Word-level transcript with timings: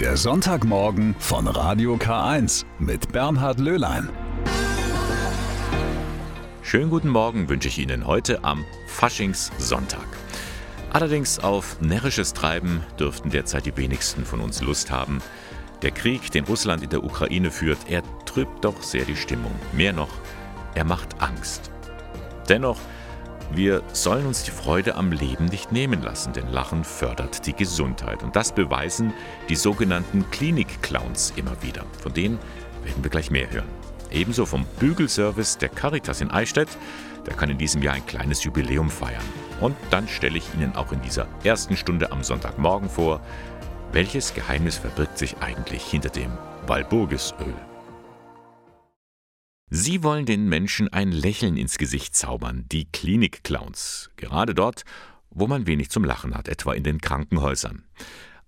Der 0.00 0.18
Sonntagmorgen 0.18 1.16
von 1.18 1.46
Radio 1.48 1.94
K1 1.94 2.66
mit 2.78 3.12
Bernhard 3.12 3.58
Löhlein. 3.58 4.10
Schönen 6.60 6.90
guten 6.90 7.08
Morgen 7.08 7.48
wünsche 7.48 7.68
ich 7.68 7.78
Ihnen 7.78 8.06
heute 8.06 8.44
am 8.44 8.66
Faschingssonntag. 8.88 10.06
Allerdings 10.92 11.38
auf 11.38 11.80
närrisches 11.80 12.34
Treiben 12.34 12.82
dürften 13.00 13.30
derzeit 13.30 13.64
die 13.64 13.74
wenigsten 13.78 14.26
von 14.26 14.40
uns 14.40 14.60
Lust 14.60 14.90
haben. 14.90 15.22
Der 15.80 15.92
Krieg, 15.92 16.30
den 16.30 16.44
Russland 16.44 16.82
in 16.82 16.90
der 16.90 17.02
Ukraine 17.02 17.50
führt, 17.50 17.78
er 17.88 18.02
trübt 18.26 18.66
doch 18.66 18.82
sehr 18.82 19.06
die 19.06 19.16
Stimmung. 19.16 19.54
Mehr 19.72 19.94
noch, 19.94 20.12
er 20.74 20.84
macht 20.84 21.22
Angst. 21.22 21.70
Dennoch, 22.50 22.78
wir 23.52 23.82
sollen 23.92 24.26
uns 24.26 24.42
die 24.42 24.50
Freude 24.50 24.96
am 24.96 25.12
Leben 25.12 25.46
nicht 25.46 25.72
nehmen 25.72 26.02
lassen, 26.02 26.32
denn 26.32 26.48
Lachen 26.48 26.84
fördert 26.84 27.46
die 27.46 27.52
Gesundheit. 27.52 28.22
Und 28.22 28.36
das 28.36 28.52
beweisen 28.52 29.12
die 29.48 29.56
sogenannten 29.56 30.28
Klinik-Clowns 30.30 31.32
immer 31.36 31.62
wieder. 31.62 31.84
Von 32.00 32.12
denen 32.12 32.38
werden 32.82 33.02
wir 33.02 33.10
gleich 33.10 33.30
mehr 33.30 33.50
hören. 33.50 33.68
Ebenso 34.10 34.46
vom 34.46 34.64
Bügelservice 34.78 35.58
der 35.58 35.68
Caritas 35.68 36.20
in 36.20 36.30
Eichstätt. 36.30 36.68
Der 37.26 37.34
kann 37.34 37.50
in 37.50 37.58
diesem 37.58 37.82
Jahr 37.82 37.94
ein 37.94 38.06
kleines 38.06 38.44
Jubiläum 38.44 38.90
feiern. 38.90 39.22
Und 39.60 39.76
dann 39.90 40.06
stelle 40.06 40.38
ich 40.38 40.54
Ihnen 40.54 40.76
auch 40.76 40.92
in 40.92 41.02
dieser 41.02 41.26
ersten 41.42 41.76
Stunde 41.76 42.12
am 42.12 42.22
Sonntagmorgen 42.22 42.88
vor, 42.88 43.20
welches 43.92 44.34
Geheimnis 44.34 44.76
verbirgt 44.76 45.18
sich 45.18 45.36
eigentlich 45.38 45.82
hinter 45.82 46.10
dem 46.10 46.30
Walburgisöl. 46.66 47.54
Sie 49.68 50.04
wollen 50.04 50.26
den 50.26 50.48
Menschen 50.48 50.92
ein 50.92 51.10
Lächeln 51.10 51.56
ins 51.56 51.76
Gesicht 51.76 52.14
zaubern, 52.14 52.66
die 52.70 52.84
Klinik-Clowns. 52.84 54.10
Gerade 54.14 54.54
dort, 54.54 54.84
wo 55.30 55.48
man 55.48 55.66
wenig 55.66 55.90
zum 55.90 56.04
Lachen 56.04 56.36
hat, 56.36 56.46
etwa 56.46 56.72
in 56.72 56.84
den 56.84 57.00
Krankenhäusern. 57.00 57.84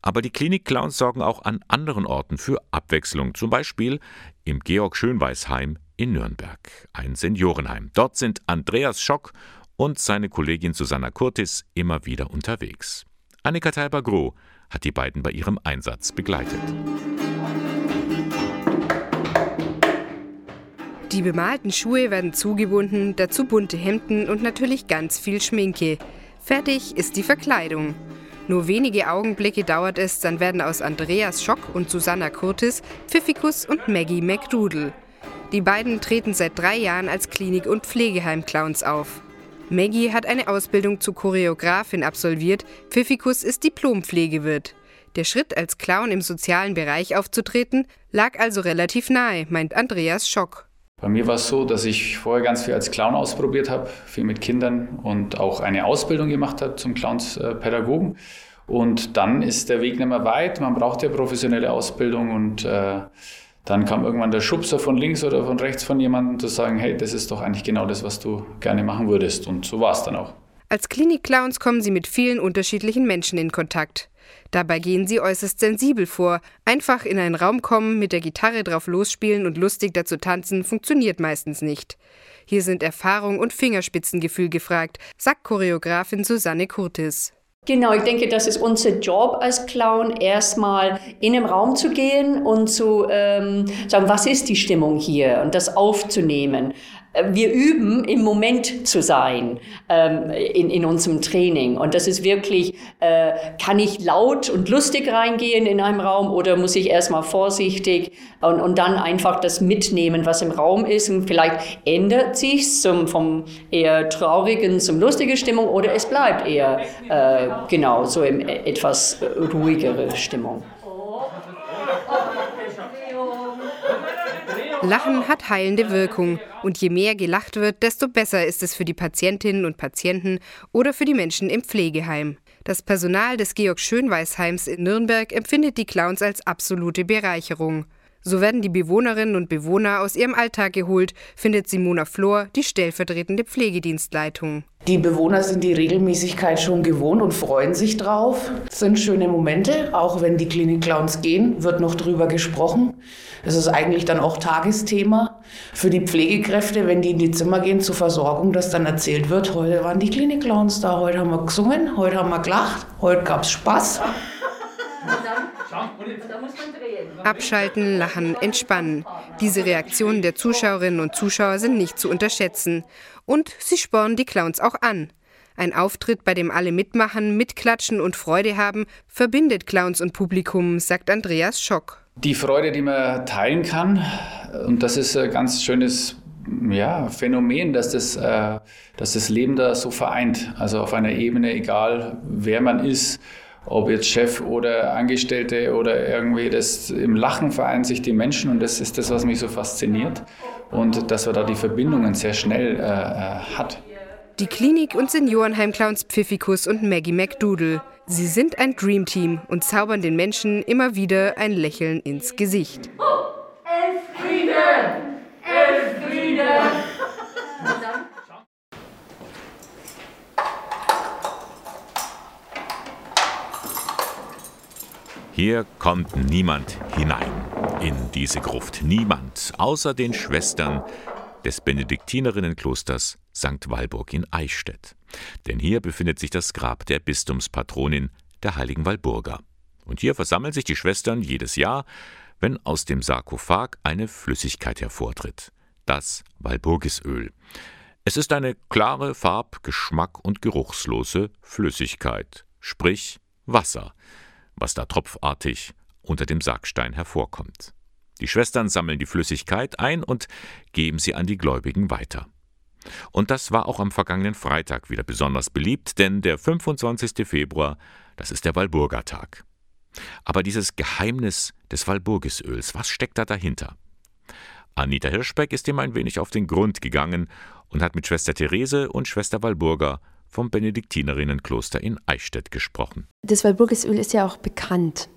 Aber 0.00 0.22
die 0.22 0.30
Klinik-Clowns 0.30 0.96
sorgen 0.96 1.20
auch 1.20 1.42
an 1.42 1.64
anderen 1.66 2.06
Orten 2.06 2.38
für 2.38 2.62
Abwechslung, 2.70 3.34
zum 3.34 3.50
Beispiel 3.50 3.98
im 4.44 4.60
Georg-Schönweis-Heim 4.60 5.78
in 5.96 6.12
Nürnberg, 6.12 6.88
ein 6.92 7.16
Seniorenheim. 7.16 7.90
Dort 7.94 8.16
sind 8.16 8.40
Andreas 8.46 9.02
Schock 9.02 9.32
und 9.74 9.98
seine 9.98 10.28
Kollegin 10.28 10.72
Susanna 10.72 11.10
Kurtis 11.10 11.64
immer 11.74 12.06
wieder 12.06 12.30
unterwegs. 12.30 13.04
Annika 13.42 13.72
Thalber-Groh 13.72 14.36
hat 14.70 14.84
die 14.84 14.92
beiden 14.92 15.22
bei 15.22 15.32
ihrem 15.32 15.58
Einsatz 15.64 16.12
begleitet. 16.12 16.60
Die 21.12 21.22
bemalten 21.22 21.72
Schuhe 21.72 22.10
werden 22.10 22.34
zugebunden, 22.34 23.16
dazu 23.16 23.46
bunte 23.46 23.78
Hemden 23.78 24.28
und 24.28 24.42
natürlich 24.42 24.88
ganz 24.88 25.18
viel 25.18 25.40
Schminke. 25.40 25.96
Fertig 26.38 26.98
ist 26.98 27.16
die 27.16 27.22
Verkleidung. 27.22 27.94
Nur 28.46 28.68
wenige 28.68 29.10
Augenblicke 29.10 29.64
dauert 29.64 29.98
es, 29.98 30.20
dann 30.20 30.38
werden 30.38 30.60
aus 30.60 30.82
Andreas 30.82 31.42
Schock 31.42 31.74
und 31.74 31.88
Susanna 31.88 32.28
Curtis 32.28 32.82
Pfiffikus 33.06 33.64
und 33.64 33.88
Maggie 33.88 34.20
McDoodle. 34.20 34.92
Die 35.52 35.62
beiden 35.62 36.02
treten 36.02 36.34
seit 36.34 36.58
drei 36.58 36.76
Jahren 36.76 37.08
als 37.08 37.30
Klinik- 37.30 37.66
und 37.66 37.86
Pflegeheim-Clowns 37.86 38.82
auf. 38.82 39.22
Maggie 39.70 40.12
hat 40.12 40.26
eine 40.26 40.48
Ausbildung 40.48 41.00
zur 41.00 41.14
Choreografin 41.14 42.04
absolviert, 42.04 42.66
Pfiffikus 42.90 43.44
ist 43.44 43.64
Diplompflegewirt. 43.64 44.74
Der 45.16 45.24
Schritt 45.24 45.56
als 45.56 45.78
Clown 45.78 46.10
im 46.10 46.20
sozialen 46.20 46.74
Bereich 46.74 47.16
aufzutreten, 47.16 47.86
lag 48.12 48.38
also 48.38 48.60
relativ 48.60 49.08
nahe, 49.08 49.46
meint 49.48 49.74
Andreas 49.74 50.28
Schock. 50.28 50.67
Bei 51.00 51.08
mir 51.08 51.26
war 51.28 51.36
es 51.36 51.46
so, 51.46 51.64
dass 51.64 51.84
ich 51.84 52.18
vorher 52.18 52.44
ganz 52.44 52.64
viel 52.64 52.74
als 52.74 52.90
Clown 52.90 53.14
ausprobiert 53.14 53.70
habe, 53.70 53.88
viel 54.06 54.24
mit 54.24 54.40
Kindern 54.40 54.98
und 55.02 55.38
auch 55.38 55.60
eine 55.60 55.84
Ausbildung 55.84 56.28
gemacht 56.28 56.60
habe 56.60 56.74
zum 56.76 56.94
Clownspädagogen. 56.94 58.16
Und 58.66 59.16
dann 59.16 59.42
ist 59.42 59.68
der 59.68 59.80
Weg 59.80 59.98
nicht 59.98 60.08
mehr 60.08 60.24
weit. 60.24 60.60
Man 60.60 60.74
braucht 60.74 61.02
ja 61.02 61.08
professionelle 61.08 61.72
Ausbildung 61.72 62.34
und 62.34 62.64
äh, 62.64 63.00
dann 63.64 63.84
kam 63.84 64.04
irgendwann 64.04 64.30
der 64.30 64.40
Schubser 64.40 64.78
von 64.78 64.96
links 64.96 65.22
oder 65.22 65.44
von 65.44 65.58
rechts 65.60 65.84
von 65.84 66.00
jemandem 66.00 66.38
zu 66.38 66.48
sagen, 66.48 66.78
hey, 66.78 66.96
das 66.96 67.14
ist 67.14 67.30
doch 67.30 67.40
eigentlich 67.42 67.64
genau 67.64 67.86
das, 67.86 68.02
was 68.02 68.18
du 68.18 68.44
gerne 68.60 68.82
machen 68.82 69.08
würdest. 69.08 69.46
Und 69.46 69.64
so 69.66 69.80
war 69.80 69.92
es 69.92 70.02
dann 70.02 70.16
auch. 70.16 70.32
Als 70.68 70.88
Klinik-Clowns 70.88 71.60
kommen 71.60 71.80
sie 71.80 71.90
mit 71.90 72.06
vielen 72.06 72.40
unterschiedlichen 72.40 73.06
Menschen 73.06 73.38
in 73.38 73.52
Kontakt. 73.52 74.10
Dabei 74.50 74.78
gehen 74.78 75.06
sie 75.06 75.20
äußerst 75.20 75.58
sensibel 75.60 76.06
vor. 76.06 76.40
Einfach 76.64 77.04
in 77.04 77.18
einen 77.18 77.34
Raum 77.34 77.62
kommen, 77.62 77.98
mit 77.98 78.12
der 78.12 78.20
Gitarre 78.20 78.64
drauf 78.64 78.86
losspielen 78.86 79.46
und 79.46 79.58
lustig 79.58 79.94
dazu 79.94 80.16
tanzen, 80.16 80.64
funktioniert 80.64 81.20
meistens 81.20 81.62
nicht. 81.62 81.98
Hier 82.46 82.62
sind 82.62 82.82
Erfahrung 82.82 83.38
und 83.38 83.52
Fingerspitzengefühl 83.52 84.48
gefragt, 84.48 84.98
sagt 85.18 85.44
Choreografin 85.44 86.24
Susanne 86.24 86.66
Kurtis. 86.66 87.32
Genau, 87.68 87.92
ich 87.92 88.02
denke, 88.02 88.28
das 88.28 88.46
ist 88.46 88.56
unser 88.56 88.98
Job 88.98 89.36
als 89.40 89.66
Clown, 89.66 90.12
erstmal 90.12 90.98
in 91.20 91.34
den 91.34 91.44
Raum 91.44 91.76
zu 91.76 91.90
gehen 91.90 92.46
und 92.46 92.68
zu 92.68 93.06
ähm, 93.10 93.66
sagen, 93.88 94.08
was 94.08 94.24
ist 94.24 94.48
die 94.48 94.56
Stimmung 94.56 94.96
hier 94.96 95.42
und 95.44 95.54
das 95.54 95.76
aufzunehmen. 95.76 96.72
Wir 97.30 97.52
üben, 97.52 98.04
im 98.04 98.22
Moment 98.22 98.86
zu 98.86 99.02
sein 99.02 99.58
ähm, 99.88 100.30
in, 100.30 100.70
in 100.70 100.84
unserem 100.84 101.20
Training. 101.20 101.76
Und 101.76 101.94
das 101.94 102.06
ist 102.06 102.22
wirklich, 102.22 102.74
äh, 103.00 103.32
kann 103.62 103.78
ich 103.78 104.04
laut 104.04 104.50
und 104.50 104.68
lustig 104.68 105.10
reingehen 105.10 105.66
in 105.66 105.80
einem 105.80 106.00
Raum 106.00 106.30
oder 106.30 106.56
muss 106.56 106.76
ich 106.76 106.90
erstmal 106.90 107.22
vorsichtig 107.22 108.12
und, 108.40 108.60
und 108.60 108.78
dann 108.78 108.94
einfach 108.94 109.40
das 109.40 109.60
mitnehmen, 109.60 110.26
was 110.26 110.42
im 110.42 110.50
Raum 110.50 110.84
ist. 110.84 111.08
Und 111.08 111.26
vielleicht 111.26 111.78
ändert 111.84 112.36
sich 112.36 112.70
zum 112.80 113.08
vom 113.08 113.44
eher 113.70 114.08
traurigen 114.08 114.78
zum 114.80 115.00
lustigen 115.00 115.36
Stimmung 115.36 115.68
oder 115.68 115.94
es 115.94 116.06
bleibt 116.06 116.46
eher 116.46 116.80
äh, 117.08 117.48
genau 117.68 118.04
so 118.04 118.22
in 118.22 118.48
etwas 118.48 119.20
ruhigere 119.52 120.14
Stimmung. 120.14 120.62
Lachen 124.82 125.26
hat 125.26 125.50
heilende 125.50 125.90
Wirkung 125.90 126.38
und 126.62 126.78
je 126.78 126.88
mehr 126.88 127.16
gelacht 127.16 127.56
wird, 127.56 127.82
desto 127.82 128.08
besser 128.08 128.46
ist 128.46 128.62
es 128.62 128.74
für 128.74 128.84
die 128.84 128.94
Patientinnen 128.94 129.64
und 129.64 129.76
Patienten 129.76 130.38
oder 130.72 130.92
für 130.92 131.04
die 131.04 131.14
Menschen 131.14 131.50
im 131.50 131.62
Pflegeheim. 131.62 132.36
Das 132.62 132.82
Personal 132.82 133.36
des 133.36 133.54
Georg 133.54 133.80
Schönweis 133.80 134.38
Heims 134.38 134.68
in 134.68 134.84
Nürnberg 134.84 135.32
empfindet 135.32 135.78
die 135.78 135.84
Clowns 135.84 136.22
als 136.22 136.46
absolute 136.46 137.04
Bereicherung. 137.04 137.86
So 138.28 138.42
werden 138.42 138.60
die 138.60 138.68
Bewohnerinnen 138.68 139.36
und 139.36 139.48
Bewohner 139.48 140.00
aus 140.00 140.14
ihrem 140.14 140.34
Alltag 140.34 140.74
geholt, 140.74 141.14
findet 141.34 141.66
Simona 141.66 142.04
Flor, 142.04 142.48
die 142.54 142.62
stellvertretende 142.62 143.42
Pflegedienstleitung. 143.42 144.64
Die 144.86 144.98
Bewohner 144.98 145.42
sind 145.42 145.64
die 145.64 145.72
Regelmäßigkeit 145.72 146.60
schon 146.60 146.82
gewohnt 146.82 147.22
und 147.22 147.32
freuen 147.32 147.72
sich 147.74 147.96
drauf. 147.96 148.50
Es 148.70 148.80
sind 148.80 148.98
schöne 148.98 149.28
Momente, 149.28 149.94
auch 149.94 150.20
wenn 150.20 150.36
die 150.36 150.46
Klinik-Clowns 150.46 151.22
gehen, 151.22 151.62
wird 151.62 151.80
noch 151.80 151.94
drüber 151.94 152.26
gesprochen. 152.26 153.00
Es 153.46 153.54
ist 153.54 153.68
eigentlich 153.68 154.04
dann 154.04 154.20
auch 154.20 154.36
Tagesthema 154.36 155.40
für 155.72 155.88
die 155.88 156.02
Pflegekräfte, 156.02 156.86
wenn 156.86 157.00
die 157.00 157.12
in 157.12 157.18
die 157.18 157.30
Zimmer 157.30 157.60
gehen 157.60 157.80
zur 157.80 157.94
Versorgung, 157.94 158.52
dass 158.52 158.68
dann 158.68 158.84
erzählt 158.84 159.30
wird, 159.30 159.54
heute 159.54 159.82
waren 159.82 160.00
die 160.00 160.10
Klinik-Clowns 160.10 160.82
da, 160.82 161.00
heute 161.00 161.20
haben 161.20 161.30
wir 161.30 161.46
gesungen, 161.46 161.96
heute 161.96 162.16
haben 162.16 162.28
wir 162.28 162.40
gelacht, 162.40 162.86
heute 163.00 163.22
gab 163.22 163.44
es 163.44 163.52
Spaß. 163.52 164.02
Abschalten, 167.24 167.98
lachen, 167.98 168.36
entspannen. 168.40 169.04
Diese 169.40 169.64
Reaktionen 169.64 170.22
der 170.22 170.34
Zuschauerinnen 170.34 171.00
und 171.00 171.14
Zuschauer 171.14 171.58
sind 171.58 171.76
nicht 171.76 171.98
zu 171.98 172.08
unterschätzen. 172.08 172.84
Und 173.26 173.50
sie 173.58 173.76
spornen 173.76 174.16
die 174.16 174.24
Clowns 174.24 174.60
auch 174.60 174.74
an. 174.80 175.12
Ein 175.56 175.74
Auftritt, 175.74 176.24
bei 176.24 176.34
dem 176.34 176.50
alle 176.50 176.72
mitmachen, 176.72 177.36
mitklatschen 177.36 178.00
und 178.00 178.16
Freude 178.16 178.56
haben, 178.56 178.86
verbindet 179.08 179.66
Clowns 179.66 180.00
und 180.00 180.12
Publikum, 180.12 180.78
sagt 180.78 181.10
Andreas 181.10 181.60
Schock. 181.60 181.98
Die 182.16 182.34
Freude, 182.34 182.72
die 182.72 182.82
man 182.82 183.26
teilen 183.26 183.62
kann, 183.62 184.04
und 184.66 184.82
das 184.82 184.96
ist 184.96 185.16
ein 185.16 185.30
ganz 185.30 185.62
schönes 185.62 186.16
ja, 186.70 187.08
Phänomen, 187.08 187.72
dass 187.72 187.92
das, 187.92 188.16
äh, 188.16 188.58
dass 188.96 189.12
das 189.12 189.28
Leben 189.28 189.56
da 189.56 189.74
so 189.74 189.90
vereint. 189.90 190.54
Also 190.58 190.80
auf 190.80 190.94
einer 190.94 191.10
Ebene, 191.10 191.52
egal 191.52 192.18
wer 192.22 192.60
man 192.60 192.84
ist, 192.84 193.20
ob 193.70 193.90
jetzt 193.90 194.06
Chef 194.06 194.40
oder 194.40 194.94
Angestellte 194.94 195.74
oder 195.74 196.08
irgendwie 196.08 196.50
das 196.50 196.90
im 196.90 197.14
Lachen 197.14 197.52
vereinen 197.52 197.84
sich 197.84 198.02
die 198.02 198.12
Menschen 198.12 198.50
und 198.50 198.60
das 198.60 198.80
ist 198.80 198.98
das, 198.98 199.10
was 199.10 199.24
mich 199.24 199.38
so 199.38 199.48
fasziniert 199.48 200.22
und 200.70 201.10
dass 201.10 201.26
man 201.26 201.34
da 201.34 201.44
die 201.44 201.54
Verbindungen 201.54 202.14
sehr 202.14 202.34
schnell 202.34 202.76
äh, 202.76 202.82
äh 202.82 203.38
hat. 203.56 203.82
Die 204.38 204.46
Klinik- 204.46 204.94
und 204.94 205.10
Seniorenheimclowns 205.10 206.04
Pfiffikus 206.04 206.66
und 206.66 206.82
Maggie 206.82 207.12
McDoodle. 207.12 207.82
Sie 208.06 208.26
sind 208.26 208.58
ein 208.58 208.76
Dreamteam 208.76 209.40
und 209.48 209.64
zaubern 209.64 210.00
den 210.00 210.16
Menschen 210.16 210.62
immer 210.62 210.94
wieder 210.94 211.36
ein 211.36 211.52
Lächeln 211.52 212.00
ins 212.00 212.36
Gesicht. 212.36 212.88
Oh, 212.98 213.02
Elfriede! 213.64 214.52
Elfriede! 214.52 215.07
Hier 225.38 225.64
kommt 225.78 226.16
niemand 226.16 226.80
hinein 226.96 227.30
in 227.80 228.10
diese 228.10 228.40
Gruft. 228.40 228.82
Niemand, 228.82 229.52
außer 229.56 229.94
den 229.94 230.12
Schwestern 230.12 230.82
des 231.44 231.60
Benediktinerinnenklosters 231.60 233.20
St. 233.32 233.70
Walburg 233.70 234.14
in 234.14 234.26
Eichstätt. 234.32 234.96
Denn 235.46 235.60
hier 235.60 235.80
befindet 235.80 236.18
sich 236.18 236.30
das 236.30 236.52
Grab 236.54 236.86
der 236.86 236.98
Bistumspatronin, 236.98 238.10
der 238.42 238.56
heiligen 238.56 238.84
Walburga. 238.84 239.38
Und 239.84 240.00
hier 240.00 240.16
versammeln 240.16 240.52
sich 240.52 240.64
die 240.64 240.74
Schwestern 240.74 241.22
jedes 241.22 241.54
Jahr, 241.54 241.84
wenn 242.40 242.58
aus 242.66 242.84
dem 242.84 243.00
Sarkophag 243.00 243.78
eine 243.84 244.08
Flüssigkeit 244.08 244.80
hervortritt. 244.80 245.52
Das 245.86 246.24
Walburgisöl. 246.40 247.32
Es 248.04 248.16
ist 248.16 248.32
eine 248.32 248.56
klare 248.70 249.14
Farb-, 249.14 249.62
Geschmack- 249.62 250.18
und 250.18 250.42
geruchslose 250.42 251.30
Flüssigkeit, 251.42 252.44
sprich 252.58 253.20
Wasser, 253.46 253.94
was 254.60 254.74
da 254.74 254.84
tropfartig 254.84 255.74
unter 256.02 256.26
dem 256.26 256.40
Sargstein 256.40 256.92
hervorkommt. 256.92 257.74
Die 258.20 258.28
Schwestern 258.28 258.68
sammeln 258.68 258.98
die 258.98 259.06
Flüssigkeit 259.06 259.78
ein 259.78 260.02
und 260.02 260.26
geben 260.72 260.98
sie 260.98 261.14
an 261.14 261.26
die 261.26 261.36
Gläubigen 261.36 261.90
weiter. 261.90 262.26
Und 263.12 263.30
das 263.30 263.52
war 263.52 263.66
auch 263.66 263.80
am 263.80 263.90
vergangenen 263.90 264.34
Freitag 264.34 264.90
wieder 264.90 265.02
besonders 265.02 265.50
beliebt, 265.50 265.98
denn 265.98 266.22
der 266.22 266.38
25. 266.38 267.26
Februar, 267.26 267.78
das 268.16 268.30
ist 268.30 268.44
der 268.44 268.54
Walburgatag. 268.56 269.44
Aber 270.24 270.42
dieses 270.42 270.76
Geheimnis 270.76 271.52
des 271.70 271.86
Walburgisöls, 271.86 272.74
was 272.74 272.88
steckt 272.88 273.18
da 273.18 273.24
dahinter? 273.24 273.76
Anita 274.74 275.08
Hirschbeck 275.08 275.52
ist 275.52 275.66
ihm 275.66 275.78
ein 275.80 275.94
wenig 275.94 276.18
auf 276.18 276.30
den 276.30 276.46
Grund 276.46 276.80
gegangen 276.80 277.28
und 277.68 277.82
hat 277.82 277.94
mit 277.94 278.06
Schwester 278.06 278.32
Therese 278.32 278.88
und 278.88 279.08
Schwester 279.08 279.42
Walburga 279.42 280.00
vom 280.28 280.50
Benediktinerinnenkloster 280.50 281.82
in 281.82 281.98
Eichstätt 282.06 282.50
gesprochen. 282.50 283.06
Das 283.22 283.44
Walburgisöl 283.44 283.98
ist 283.98 284.12
ja 284.12 284.26
auch 284.26 284.36
bekannt. 284.36 285.08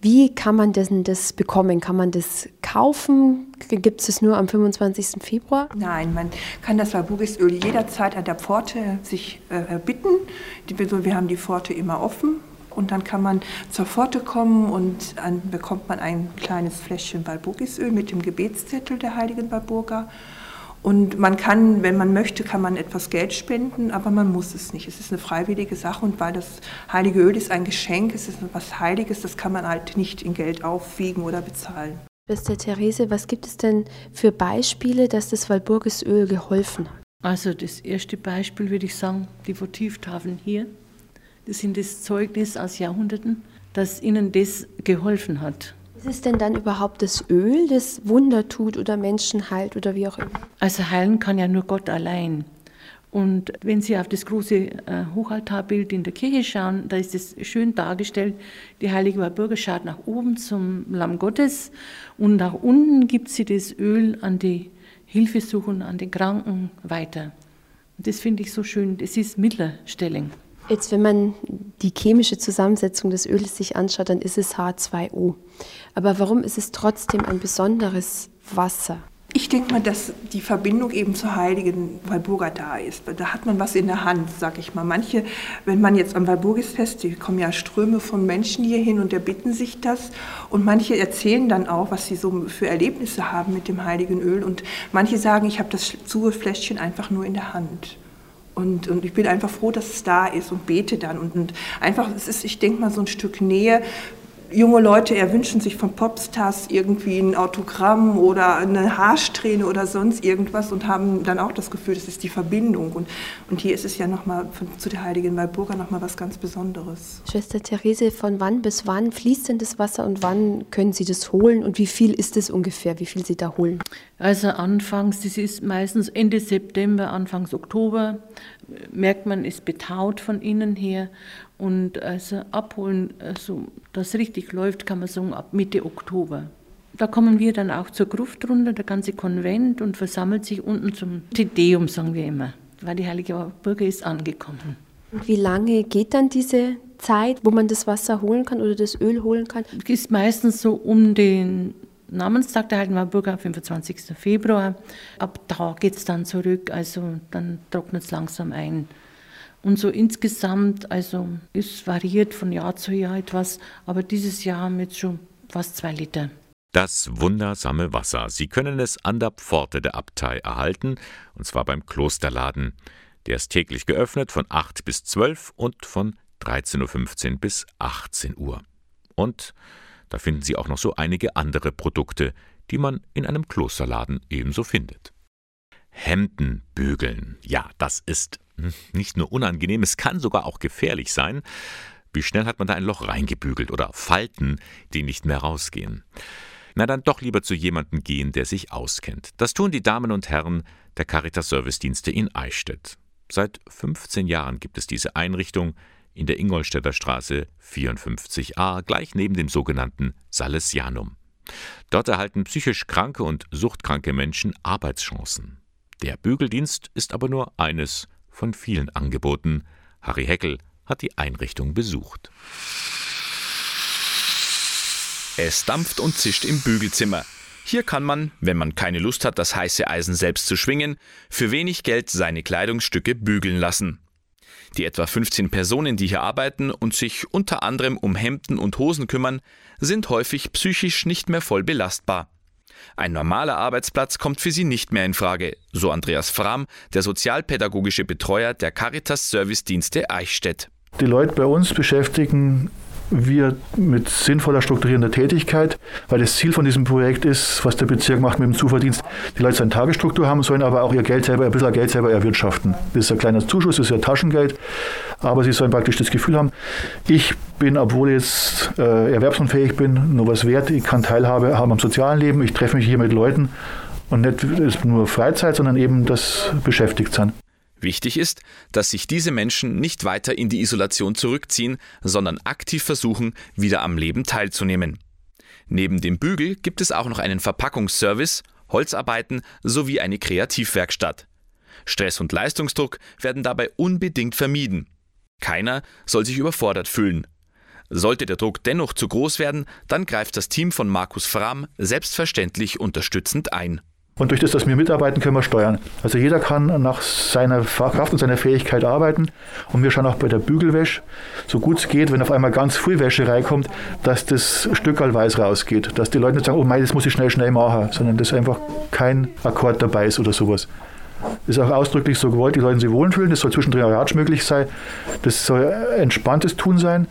Wie 0.00 0.34
kann 0.34 0.56
man 0.56 0.72
denn 0.72 1.04
das 1.04 1.32
bekommen? 1.32 1.80
Kann 1.80 1.96
man 1.96 2.10
das 2.10 2.48
kaufen? 2.62 3.52
Gibt 3.68 4.00
es 4.00 4.08
es 4.08 4.22
nur 4.22 4.36
am 4.36 4.48
25. 4.48 5.22
Februar? 5.22 5.68
Nein, 5.74 6.14
man 6.14 6.30
kann 6.62 6.78
das 6.78 6.94
Walburgisöl 6.94 7.52
jederzeit 7.52 8.16
an 8.16 8.24
der 8.24 8.34
Pforte 8.34 8.98
sich 9.02 9.40
äh, 9.48 9.78
bitten. 9.78 10.08
Wir 10.66 11.14
haben 11.14 11.28
die 11.28 11.36
Pforte 11.36 11.72
immer 11.72 12.00
offen 12.00 12.36
und 12.70 12.90
dann 12.90 13.04
kann 13.04 13.22
man 13.22 13.40
zur 13.70 13.86
Pforte 13.86 14.20
kommen 14.20 14.70
und 14.70 15.18
dann 15.18 15.50
bekommt 15.50 15.88
man 15.88 15.98
ein 15.98 16.30
kleines 16.36 16.80
Fläschchen 16.80 17.26
Walburgisöl 17.26 17.90
mit 17.90 18.10
dem 18.10 18.22
Gebetszettel 18.22 18.98
der 18.98 19.16
heiligen 19.16 19.50
Walburga. 19.50 20.08
Und 20.82 21.18
man 21.18 21.36
kann, 21.36 21.82
wenn 21.82 21.96
man 21.96 22.14
möchte, 22.14 22.42
kann 22.42 22.62
man 22.62 22.76
etwas 22.76 23.10
Geld 23.10 23.34
spenden, 23.34 23.90
aber 23.90 24.10
man 24.10 24.32
muss 24.32 24.54
es 24.54 24.72
nicht. 24.72 24.88
Es 24.88 24.98
ist 24.98 25.12
eine 25.12 25.18
freiwillige 25.18 25.76
Sache 25.76 26.06
und 26.06 26.18
weil 26.20 26.32
das 26.32 26.46
heilige 26.90 27.20
Öl 27.20 27.36
ist 27.36 27.50
ein 27.50 27.64
Geschenk, 27.64 28.14
es 28.14 28.28
ist 28.28 28.42
etwas 28.42 28.80
Heiliges, 28.80 29.20
das 29.20 29.36
kann 29.36 29.52
man 29.52 29.68
halt 29.68 29.96
nicht 29.96 30.22
in 30.22 30.32
Geld 30.32 30.64
aufwiegen 30.64 31.22
oder 31.22 31.42
bezahlen. 31.42 31.98
Schwester 32.26 32.56
Therese, 32.56 33.10
was 33.10 33.26
gibt 33.26 33.46
es 33.46 33.56
denn 33.56 33.84
für 34.12 34.32
Beispiele, 34.32 35.08
dass 35.08 35.28
das 35.30 35.50
Walburgisöl 35.50 36.26
geholfen 36.26 36.88
hat? 36.88 37.00
Also 37.22 37.52
das 37.52 37.80
erste 37.80 38.16
Beispiel 38.16 38.70
würde 38.70 38.86
ich 38.86 38.94
sagen, 38.94 39.28
die 39.46 39.60
Votivtafeln 39.60 40.38
hier. 40.42 40.66
Das 41.46 41.58
sind 41.58 41.76
das 41.76 42.02
Zeugnis 42.02 42.56
aus 42.56 42.78
Jahrhunderten, 42.78 43.42
dass 43.74 44.00
ihnen 44.00 44.32
das 44.32 44.66
geholfen 44.82 45.42
hat. 45.42 45.74
Ist 46.00 46.06
es 46.06 46.20
denn 46.22 46.38
dann 46.38 46.56
überhaupt 46.56 47.02
das 47.02 47.28
Öl, 47.28 47.68
das 47.68 48.00
Wunder 48.04 48.48
tut 48.48 48.78
oder 48.78 48.96
Menschen 48.96 49.50
heilt 49.50 49.76
oder 49.76 49.94
wie 49.94 50.08
auch 50.08 50.16
immer? 50.16 50.30
Also 50.58 50.90
heilen 50.90 51.18
kann 51.18 51.36
ja 51.36 51.46
nur 51.46 51.64
Gott 51.64 51.90
allein. 51.90 52.46
Und 53.10 53.52
wenn 53.60 53.82
Sie 53.82 53.98
auf 53.98 54.08
das 54.08 54.24
große 54.24 54.54
äh, 54.56 55.04
Hochaltarbild 55.14 55.92
in 55.92 56.02
der 56.02 56.14
Kirche 56.14 56.42
schauen, 56.42 56.88
da 56.88 56.96
ist 56.96 57.14
es 57.14 57.36
schön 57.42 57.74
dargestellt. 57.74 58.34
Die 58.80 58.90
heilige 58.90 59.18
Walburga 59.18 59.56
schaut 59.56 59.84
nach 59.84 59.98
oben 60.06 60.38
zum 60.38 60.86
Lamm 60.90 61.18
Gottes 61.18 61.70
und 62.16 62.36
nach 62.36 62.54
unten 62.54 63.06
gibt 63.06 63.28
sie 63.28 63.44
das 63.44 63.70
Öl 63.78 64.16
an 64.22 64.38
die 64.38 64.70
Hilfesuchenden, 65.04 65.82
an 65.82 65.98
den 65.98 66.10
Kranken 66.10 66.70
weiter. 66.82 67.32
Und 67.98 68.06
das 68.06 68.20
finde 68.20 68.42
ich 68.42 68.54
so 68.54 68.62
schön. 68.62 68.96
Das 68.96 69.18
ist 69.18 69.36
Mittlerstellung. 69.36 70.30
Jetzt, 70.70 70.92
wenn 70.92 71.02
man 71.02 71.34
die 71.82 71.92
chemische 71.92 72.38
Zusammensetzung 72.38 73.10
des 73.10 73.26
Öls 73.26 73.56
sich 73.56 73.74
anschaut, 73.74 74.08
dann 74.08 74.20
ist 74.20 74.38
es 74.38 74.54
H2O. 74.54 75.34
Aber 75.96 76.20
warum 76.20 76.44
ist 76.44 76.58
es 76.58 76.70
trotzdem 76.70 77.24
ein 77.24 77.40
besonderes 77.40 78.30
Wasser? 78.54 78.98
Ich 79.32 79.48
denke 79.48 79.72
mal, 79.72 79.80
dass 79.80 80.12
die 80.32 80.40
Verbindung 80.40 80.92
eben 80.92 81.16
zur 81.16 81.34
heiligen 81.34 81.98
Walburga 82.06 82.50
da 82.50 82.76
ist. 82.76 83.02
Da 83.16 83.32
hat 83.32 83.46
man 83.46 83.58
was 83.58 83.74
in 83.74 83.88
der 83.88 84.04
Hand, 84.04 84.28
sag 84.38 84.58
ich 84.58 84.72
mal. 84.76 84.84
Manche, 84.84 85.24
wenn 85.64 85.80
man 85.80 85.96
jetzt 85.96 86.14
am 86.14 86.28
Walburgisfest, 86.28 87.02
die 87.02 87.14
kommen 87.14 87.40
ja 87.40 87.50
Ströme 87.50 87.98
von 87.98 88.24
Menschen 88.24 88.64
hier 88.64 88.78
hin 88.78 89.00
und 89.00 89.12
erbitten 89.12 89.52
sich 89.52 89.80
das. 89.80 90.10
Und 90.50 90.64
manche 90.64 90.96
erzählen 90.96 91.48
dann 91.48 91.66
auch, 91.66 91.90
was 91.90 92.06
sie 92.06 92.14
so 92.14 92.44
für 92.46 92.68
Erlebnisse 92.68 93.32
haben 93.32 93.54
mit 93.54 93.66
dem 93.66 93.84
heiligen 93.84 94.20
Öl. 94.20 94.44
Und 94.44 94.62
manche 94.92 95.18
sagen, 95.18 95.48
ich 95.48 95.58
habe 95.58 95.70
das 95.70 95.96
Zuhefläschchen 96.06 96.78
einfach 96.78 97.10
nur 97.10 97.24
in 97.24 97.34
der 97.34 97.54
Hand. 97.54 97.96
Und, 98.54 98.88
und 98.88 99.04
ich 99.04 99.12
bin 99.12 99.26
einfach 99.26 99.50
froh, 99.50 99.70
dass 99.70 99.88
es 99.88 100.02
da 100.02 100.26
ist 100.26 100.52
und 100.52 100.66
bete 100.66 100.98
dann. 100.98 101.18
Und, 101.18 101.34
und 101.34 101.52
einfach, 101.80 102.08
es 102.14 102.28
ist, 102.28 102.44
ich 102.44 102.58
denke 102.58 102.80
mal, 102.80 102.90
so 102.90 103.00
ein 103.00 103.06
Stück 103.06 103.40
Nähe. 103.40 103.82
Junge 104.52 104.80
Leute 104.80 105.16
erwünschen 105.16 105.60
sich 105.60 105.76
von 105.76 105.92
Popstars 105.92 106.66
irgendwie 106.70 107.18
ein 107.20 107.36
Autogramm 107.36 108.18
oder 108.18 108.56
eine 108.56 108.96
Haarsträhne 108.98 109.64
oder 109.64 109.86
sonst 109.86 110.24
irgendwas 110.24 110.72
und 110.72 110.88
haben 110.88 111.22
dann 111.22 111.38
auch 111.38 111.52
das 111.52 111.70
Gefühl, 111.70 111.94
das 111.94 112.08
ist 112.08 112.24
die 112.24 112.28
Verbindung. 112.28 112.92
Und, 112.92 113.08
und 113.48 113.60
hier 113.60 113.74
ist 113.74 113.84
es 113.84 113.96
ja 113.98 114.08
nochmal 114.08 114.48
zu 114.78 114.88
der 114.88 115.04
heiligen 115.04 115.36
Walburga 115.36 115.76
nochmal 115.76 116.02
was 116.02 116.16
ganz 116.16 116.36
Besonderes. 116.36 117.22
Schwester 117.30 117.60
Therese, 117.60 118.10
von 118.10 118.40
wann 118.40 118.60
bis 118.60 118.86
wann 118.86 119.12
fließt 119.12 119.48
denn 119.48 119.58
das 119.58 119.78
Wasser 119.78 120.04
und 120.04 120.22
wann 120.22 120.64
können 120.70 120.92
Sie 120.92 121.04
das 121.04 121.32
holen 121.32 121.62
und 121.62 121.78
wie 121.78 121.86
viel 121.86 122.12
ist 122.12 122.36
es 122.36 122.50
ungefähr, 122.50 122.98
wie 122.98 123.06
viel 123.06 123.24
Sie 123.24 123.36
da 123.36 123.56
holen? 123.56 123.80
Also 124.18 124.48
anfangs, 124.48 125.20
das 125.20 125.38
ist 125.38 125.62
meistens 125.62 126.08
Ende 126.08 126.40
September, 126.40 127.10
Anfangs 127.12 127.54
Oktober, 127.54 128.18
merkt 128.92 129.26
man, 129.26 129.44
ist 129.44 129.64
betaut 129.64 130.20
von 130.20 130.42
innen 130.42 130.76
her. 130.76 131.08
Und 131.60 132.02
also 132.02 132.42
abholen, 132.52 133.12
also 133.18 133.66
das 133.92 134.14
richtig 134.14 134.52
läuft, 134.52 134.86
kann 134.86 134.98
man 134.98 135.08
sagen, 135.08 135.34
ab 135.34 135.52
Mitte 135.52 135.84
Oktober. 135.84 136.44
Da 136.96 137.06
kommen 137.06 137.38
wir 137.38 137.52
dann 137.52 137.70
auch 137.70 137.90
zur 137.90 138.06
Gruft 138.06 138.48
runter, 138.48 138.72
der 138.72 138.84
ganze 138.84 139.12
Konvent, 139.12 139.82
und 139.82 139.96
versammelt 139.96 140.46
sich 140.46 140.64
unten 140.64 140.94
zum 140.94 141.22
Tedeum, 141.34 141.86
sagen 141.86 142.14
wir 142.14 142.24
immer, 142.24 142.54
weil 142.80 142.96
die 142.96 143.06
Heilige 143.06 143.52
Bürger 143.62 143.84
ist 143.84 144.04
angekommen. 144.04 144.76
Und 145.12 145.28
wie 145.28 145.36
lange 145.36 145.84
geht 145.84 146.14
dann 146.14 146.30
diese 146.30 146.76
Zeit, 146.98 147.40
wo 147.42 147.50
man 147.50 147.68
das 147.68 147.86
Wasser 147.86 148.22
holen 148.22 148.44
kann 148.44 148.60
oder 148.60 148.74
das 148.74 148.98
Öl 149.00 149.22
holen 149.22 149.46
kann? 149.46 149.64
Es 149.84 149.90
ist 149.90 150.10
meistens 150.10 150.62
so 150.62 150.74
um 150.74 151.14
den 151.14 151.74
Namenstag 152.08 152.68
der 152.70 152.78
Heiligen 152.78 152.94
Walburga, 152.94 153.36
25. 153.36 154.16
Februar. 154.16 154.74
Ab 155.18 155.40
da 155.46 155.76
geht 155.78 155.96
es 155.96 156.04
dann 156.04 156.24
zurück, 156.24 156.70
also 156.72 157.02
dann 157.30 157.58
trocknet 157.70 158.02
es 158.04 158.10
langsam 158.10 158.52
ein. 158.52 158.88
Und 159.62 159.78
so 159.78 159.88
insgesamt, 159.88 160.90
also 160.90 161.28
es 161.52 161.86
variiert 161.86 162.32
von 162.32 162.50
Jahr 162.50 162.76
zu 162.76 162.92
Jahr 162.92 163.18
etwas, 163.18 163.58
aber 163.86 164.02
dieses 164.02 164.44
Jahr 164.44 164.60
haben 164.60 164.78
wir 164.78 164.84
jetzt 164.84 164.98
schon 164.98 165.18
fast 165.48 165.76
zwei 165.76 165.92
Liter. 165.92 166.30
Das 166.72 167.10
wundersame 167.12 167.92
Wasser. 167.92 168.30
Sie 168.30 168.46
können 168.46 168.78
es 168.78 169.04
an 169.04 169.18
der 169.18 169.32
Pforte 169.32 169.82
der 169.82 169.96
Abtei 169.96 170.38
erhalten, 170.38 170.96
und 171.34 171.44
zwar 171.44 171.64
beim 171.64 171.84
Klosterladen. 171.84 172.74
Der 173.26 173.36
ist 173.36 173.48
täglich 173.48 173.86
geöffnet 173.86 174.32
von 174.32 174.46
8 174.48 174.84
bis 174.84 175.04
12 175.04 175.52
und 175.56 175.84
von 175.84 176.16
13.15 176.42 177.32
Uhr 177.32 177.38
bis 177.38 177.66
18 177.78 178.36
Uhr. 178.36 178.62
Und 179.14 179.52
da 180.08 180.18
finden 180.18 180.42
Sie 180.42 180.56
auch 180.56 180.68
noch 180.68 180.78
so 180.78 180.94
einige 180.94 181.36
andere 181.36 181.72
Produkte, 181.72 182.32
die 182.70 182.78
man 182.78 183.00
in 183.14 183.26
einem 183.26 183.48
Klosterladen 183.48 184.20
ebenso 184.30 184.64
findet. 184.64 185.12
Hemden 185.90 186.62
bügeln. 186.74 187.38
Ja, 187.42 187.70
das 187.78 188.02
ist 188.06 188.38
hm, 188.56 188.72
nicht 188.92 189.16
nur 189.16 189.32
unangenehm, 189.32 189.82
es 189.82 189.96
kann 189.96 190.20
sogar 190.20 190.46
auch 190.46 190.58
gefährlich 190.58 191.12
sein. 191.12 191.42
Wie 192.12 192.22
schnell 192.22 192.44
hat 192.44 192.58
man 192.58 192.66
da 192.66 192.74
ein 192.74 192.84
Loch 192.84 193.06
reingebügelt 193.06 193.70
oder 193.70 193.90
Falten, 193.92 194.58
die 194.92 195.02
nicht 195.02 195.24
mehr 195.26 195.38
rausgehen? 195.38 196.02
Na 196.74 196.86
dann 196.86 197.02
doch 197.02 197.20
lieber 197.20 197.42
zu 197.42 197.54
jemandem 197.54 198.02
gehen, 198.02 198.32
der 198.32 198.44
sich 198.44 198.72
auskennt. 198.72 199.30
Das 199.36 199.54
tun 199.54 199.70
die 199.70 199.82
Damen 199.82 200.12
und 200.12 200.28
Herren 200.28 200.64
der 200.96 201.04
Caritas 201.04 201.48
Servicedienste 201.48 202.10
in 202.10 202.34
Eichstätt. 202.34 202.96
Seit 203.30 203.60
15 203.68 204.26
Jahren 204.26 204.58
gibt 204.58 204.78
es 204.78 204.86
diese 204.86 205.14
Einrichtung, 205.14 205.74
in 206.14 206.26
der 206.26 206.38
Ingolstädter 206.38 206.92
Straße 206.92 207.46
54a, 207.62 208.82
gleich 208.82 209.14
neben 209.14 209.34
dem 209.34 209.48
sogenannten 209.48 210.14
Salesianum. 210.30 211.16
Dort 211.90 212.08
erhalten 212.08 212.44
psychisch 212.44 212.86
kranke 212.86 213.22
und 213.22 213.44
suchtkranke 213.50 214.12
Menschen 214.12 214.54
Arbeitschancen. 214.62 215.59
Der 216.02 216.16
Bügeldienst 216.16 216.90
ist 216.94 217.12
aber 217.12 217.28
nur 217.28 217.52
eines 217.58 218.08
von 218.30 218.54
vielen 218.54 218.88
Angeboten. 218.90 219.64
Harry 220.00 220.24
Heckel 220.24 220.56
hat 220.86 221.02
die 221.02 221.18
Einrichtung 221.18 221.74
besucht. 221.74 222.30
Es 225.36 225.64
dampft 225.64 226.00
und 226.00 226.16
zischt 226.16 226.44
im 226.44 226.60
Bügelzimmer. 226.60 227.24
Hier 227.64 227.82
kann 227.82 228.02
man, 228.02 228.32
wenn 228.40 228.56
man 228.56 228.74
keine 228.74 228.98
Lust 228.98 229.24
hat, 229.24 229.38
das 229.38 229.54
heiße 229.54 229.86
Eisen 229.86 230.14
selbst 230.14 230.46
zu 230.46 230.56
schwingen, 230.56 230.96
für 231.28 231.50
wenig 231.50 231.82
Geld 231.82 232.08
seine 232.10 232.42
Kleidungsstücke 232.42 233.14
bügeln 233.14 233.58
lassen. 233.58 234.00
Die 234.76 234.84
etwa 234.84 235.06
15 235.06 235.50
Personen, 235.50 235.96
die 235.96 236.06
hier 236.06 236.22
arbeiten 236.22 236.70
und 236.70 236.94
sich 236.94 237.32
unter 237.32 237.62
anderem 237.62 237.98
um 237.98 238.16
Hemden 238.16 238.58
und 238.58 238.78
Hosen 238.78 239.06
kümmern, 239.06 239.40
sind 239.78 240.08
häufig 240.08 240.52
psychisch 240.52 241.06
nicht 241.06 241.28
mehr 241.28 241.40
voll 241.40 241.62
belastbar. 241.62 242.30
Ein 242.96 243.12
normaler 243.12 243.56
Arbeitsplatz 243.56 244.18
kommt 244.18 244.40
für 244.40 244.50
sie 244.50 244.64
nicht 244.64 244.92
mehr 244.92 245.04
in 245.04 245.14
Frage, 245.14 245.56
so 245.72 245.90
Andreas 245.90 246.30
Fram, 246.30 246.66
der 246.94 247.02
sozialpädagogische 247.02 248.04
Betreuer 248.04 248.54
der 248.54 248.70
Caritas 248.70 249.30
Service 249.30 249.64
Dienste 249.64 250.10
Eichstätt. 250.10 250.68
Die 251.00 251.06
Leute 251.06 251.34
bei 251.34 251.44
uns 251.44 251.72
beschäftigen 251.72 252.70
wir 253.10 253.56
mit 253.76 254.08
sinnvoller 254.08 254.62
strukturierender 254.62 255.10
Tätigkeit, 255.10 255.78
weil 256.08 256.20
das 256.20 256.36
Ziel 256.36 256.52
von 256.52 256.64
diesem 256.64 256.84
Projekt 256.84 257.24
ist, 257.24 257.64
was 257.64 257.76
der 257.76 257.86
Bezirk 257.86 258.20
macht 258.20 258.38
mit 258.38 258.48
dem 258.48 258.54
Zuverdienst, 258.54 259.02
die 259.36 259.42
Leute 259.42 259.62
eine 259.62 259.70
Tagesstruktur 259.70 260.26
haben 260.26 260.42
sollen, 260.42 260.62
aber 260.62 260.82
auch 260.82 260.94
ihr 260.94 261.02
Geld 261.02 261.24
selber, 261.24 261.44
ein 261.44 261.50
bisschen 261.50 261.72
Geld 261.72 261.90
selber 261.90 262.12
erwirtschaften. 262.12 262.74
Das 262.94 263.04
ist 263.04 263.12
ein 263.12 263.18
kleiner 263.18 263.46
Zuschuss, 263.46 263.76
das 263.76 263.86
ist 263.86 263.90
ja 263.90 263.98
Taschengeld, 263.98 264.54
aber 265.20 265.44
sie 265.44 265.52
sollen 265.52 265.70
praktisch 265.70 265.96
das 265.96 266.10
Gefühl 266.10 266.36
haben, 266.36 266.52
ich 267.08 267.34
bin, 267.58 267.76
obwohl 267.76 268.10
ich 268.10 268.14
jetzt 268.14 268.78
äh, 268.78 269.12
erwerbsunfähig 269.12 269.76
bin, 269.76 270.14
nur 270.14 270.26
was 270.26 270.46
wert, 270.46 270.70
ich 270.70 270.84
kann 270.84 271.02
Teilhabe 271.02 271.58
haben 271.58 271.72
am 271.72 271.78
sozialen 271.78 272.20
Leben, 272.20 272.42
ich 272.42 272.52
treffe 272.52 272.76
mich 272.76 272.86
hier 272.86 272.98
mit 272.98 273.12
Leuten 273.12 273.50
und 274.08 274.22
nicht 274.22 274.84
nur 274.84 275.06
Freizeit, 275.06 275.56
sondern 275.56 275.76
eben 275.76 276.04
das 276.04 276.52
Beschäftigtsein. 276.64 277.32
Wichtig 277.82 278.18
ist, 278.18 278.42
dass 278.72 278.90
sich 278.90 279.06
diese 279.06 279.30
Menschen 279.30 279.76
nicht 279.76 280.04
weiter 280.04 280.36
in 280.36 280.48
die 280.48 280.60
Isolation 280.60 281.14
zurückziehen, 281.14 281.78
sondern 282.02 282.38
aktiv 282.44 282.82
versuchen, 282.82 283.34
wieder 283.54 283.82
am 283.82 283.96
Leben 283.96 284.24
teilzunehmen. 284.24 284.98
Neben 285.66 286.00
dem 286.00 286.18
Bügel 286.18 286.56
gibt 286.56 286.80
es 286.80 286.92
auch 286.92 287.06
noch 287.06 287.18
einen 287.18 287.40
Verpackungsservice, 287.40 288.42
Holzarbeiten 288.68 289.42
sowie 289.62 290.00
eine 290.00 290.18
Kreativwerkstatt. 290.18 291.26
Stress 291.86 292.20
und 292.20 292.32
Leistungsdruck 292.32 292.98
werden 293.20 293.42
dabei 293.42 293.70
unbedingt 293.76 294.34
vermieden. 294.34 294.88
Keiner 295.40 295.82
soll 296.06 296.26
sich 296.26 296.38
überfordert 296.38 296.88
fühlen. 296.88 297.26
Sollte 297.88 298.26
der 298.26 298.36
Druck 298.36 298.62
dennoch 298.62 298.92
zu 298.92 299.08
groß 299.08 299.38
werden, 299.38 299.64
dann 299.88 300.06
greift 300.06 300.36
das 300.36 300.48
Team 300.48 300.70
von 300.70 300.88
Markus 300.88 301.26
Fram 301.26 301.66
selbstverständlich 301.78 302.78
unterstützend 302.78 303.52
ein. 303.52 303.80
Und 304.18 304.32
durch 304.32 304.40
das, 304.40 304.50
dass 304.50 304.66
wir 304.66 304.76
mitarbeiten, 304.76 305.22
können 305.22 305.34
wir 305.34 305.42
steuern. 305.42 305.78
Also 306.02 306.18
jeder 306.18 306.40
kann 306.40 306.82
nach 306.82 307.00
seiner 307.00 307.62
Kraft 307.62 308.12
und 308.12 308.18
seiner 308.18 308.36
Fähigkeit 308.36 308.84
arbeiten. 308.84 309.28
Und 309.72 309.82
wir 309.82 309.90
schauen 309.90 310.04
auch 310.04 310.16
bei 310.16 310.28
der 310.28 310.38
Bügelwäsche, 310.38 311.00
so 311.46 311.58
gut 311.58 311.78
es 311.78 311.88
geht, 311.88 312.12
wenn 312.12 312.20
auf 312.20 312.30
einmal 312.30 312.50
ganz 312.50 312.76
viel 312.76 312.98
Wäsche 312.98 313.26
reinkommt, 313.26 313.68
dass 314.02 314.26
das 314.26 314.68
Stück 314.74 315.00
weiß 315.00 315.38
rausgeht. 315.38 315.98
Dass 315.98 316.10
die 316.10 316.18
Leute 316.18 316.36
nicht 316.36 316.46
sagen, 316.46 316.58
oh 316.58 316.64
mein, 316.64 316.82
das 316.82 316.92
muss 316.92 317.06
ich 317.06 317.12
schnell, 317.14 317.30
schnell 317.30 317.50
machen, 317.50 317.88
sondern 317.92 318.18
dass 318.18 318.34
einfach 318.34 318.58
kein 318.90 319.28
Akkord 319.42 319.80
dabei 319.80 320.04
ist 320.04 320.20
oder 320.20 320.34
sowas. 320.34 320.68
Ist 321.46 321.58
auch 321.58 321.70
ausdrücklich 321.70 322.18
so 322.18 322.30
gewollt, 322.30 322.56
die 322.56 322.60
Leute 322.60 322.80
sich 322.80 322.90
wohlfühlen. 322.90 323.30
Das 323.30 323.40
soll 323.40 323.52
zwischendrin 323.52 323.84
auch 323.84 323.90
Ratsch 323.90 324.14
möglich 324.14 324.44
sein. 324.44 324.66
Das 325.22 325.46
soll 325.46 325.64
entspanntes 325.96 326.56
Tun 326.56 326.78
sein, 326.78 327.08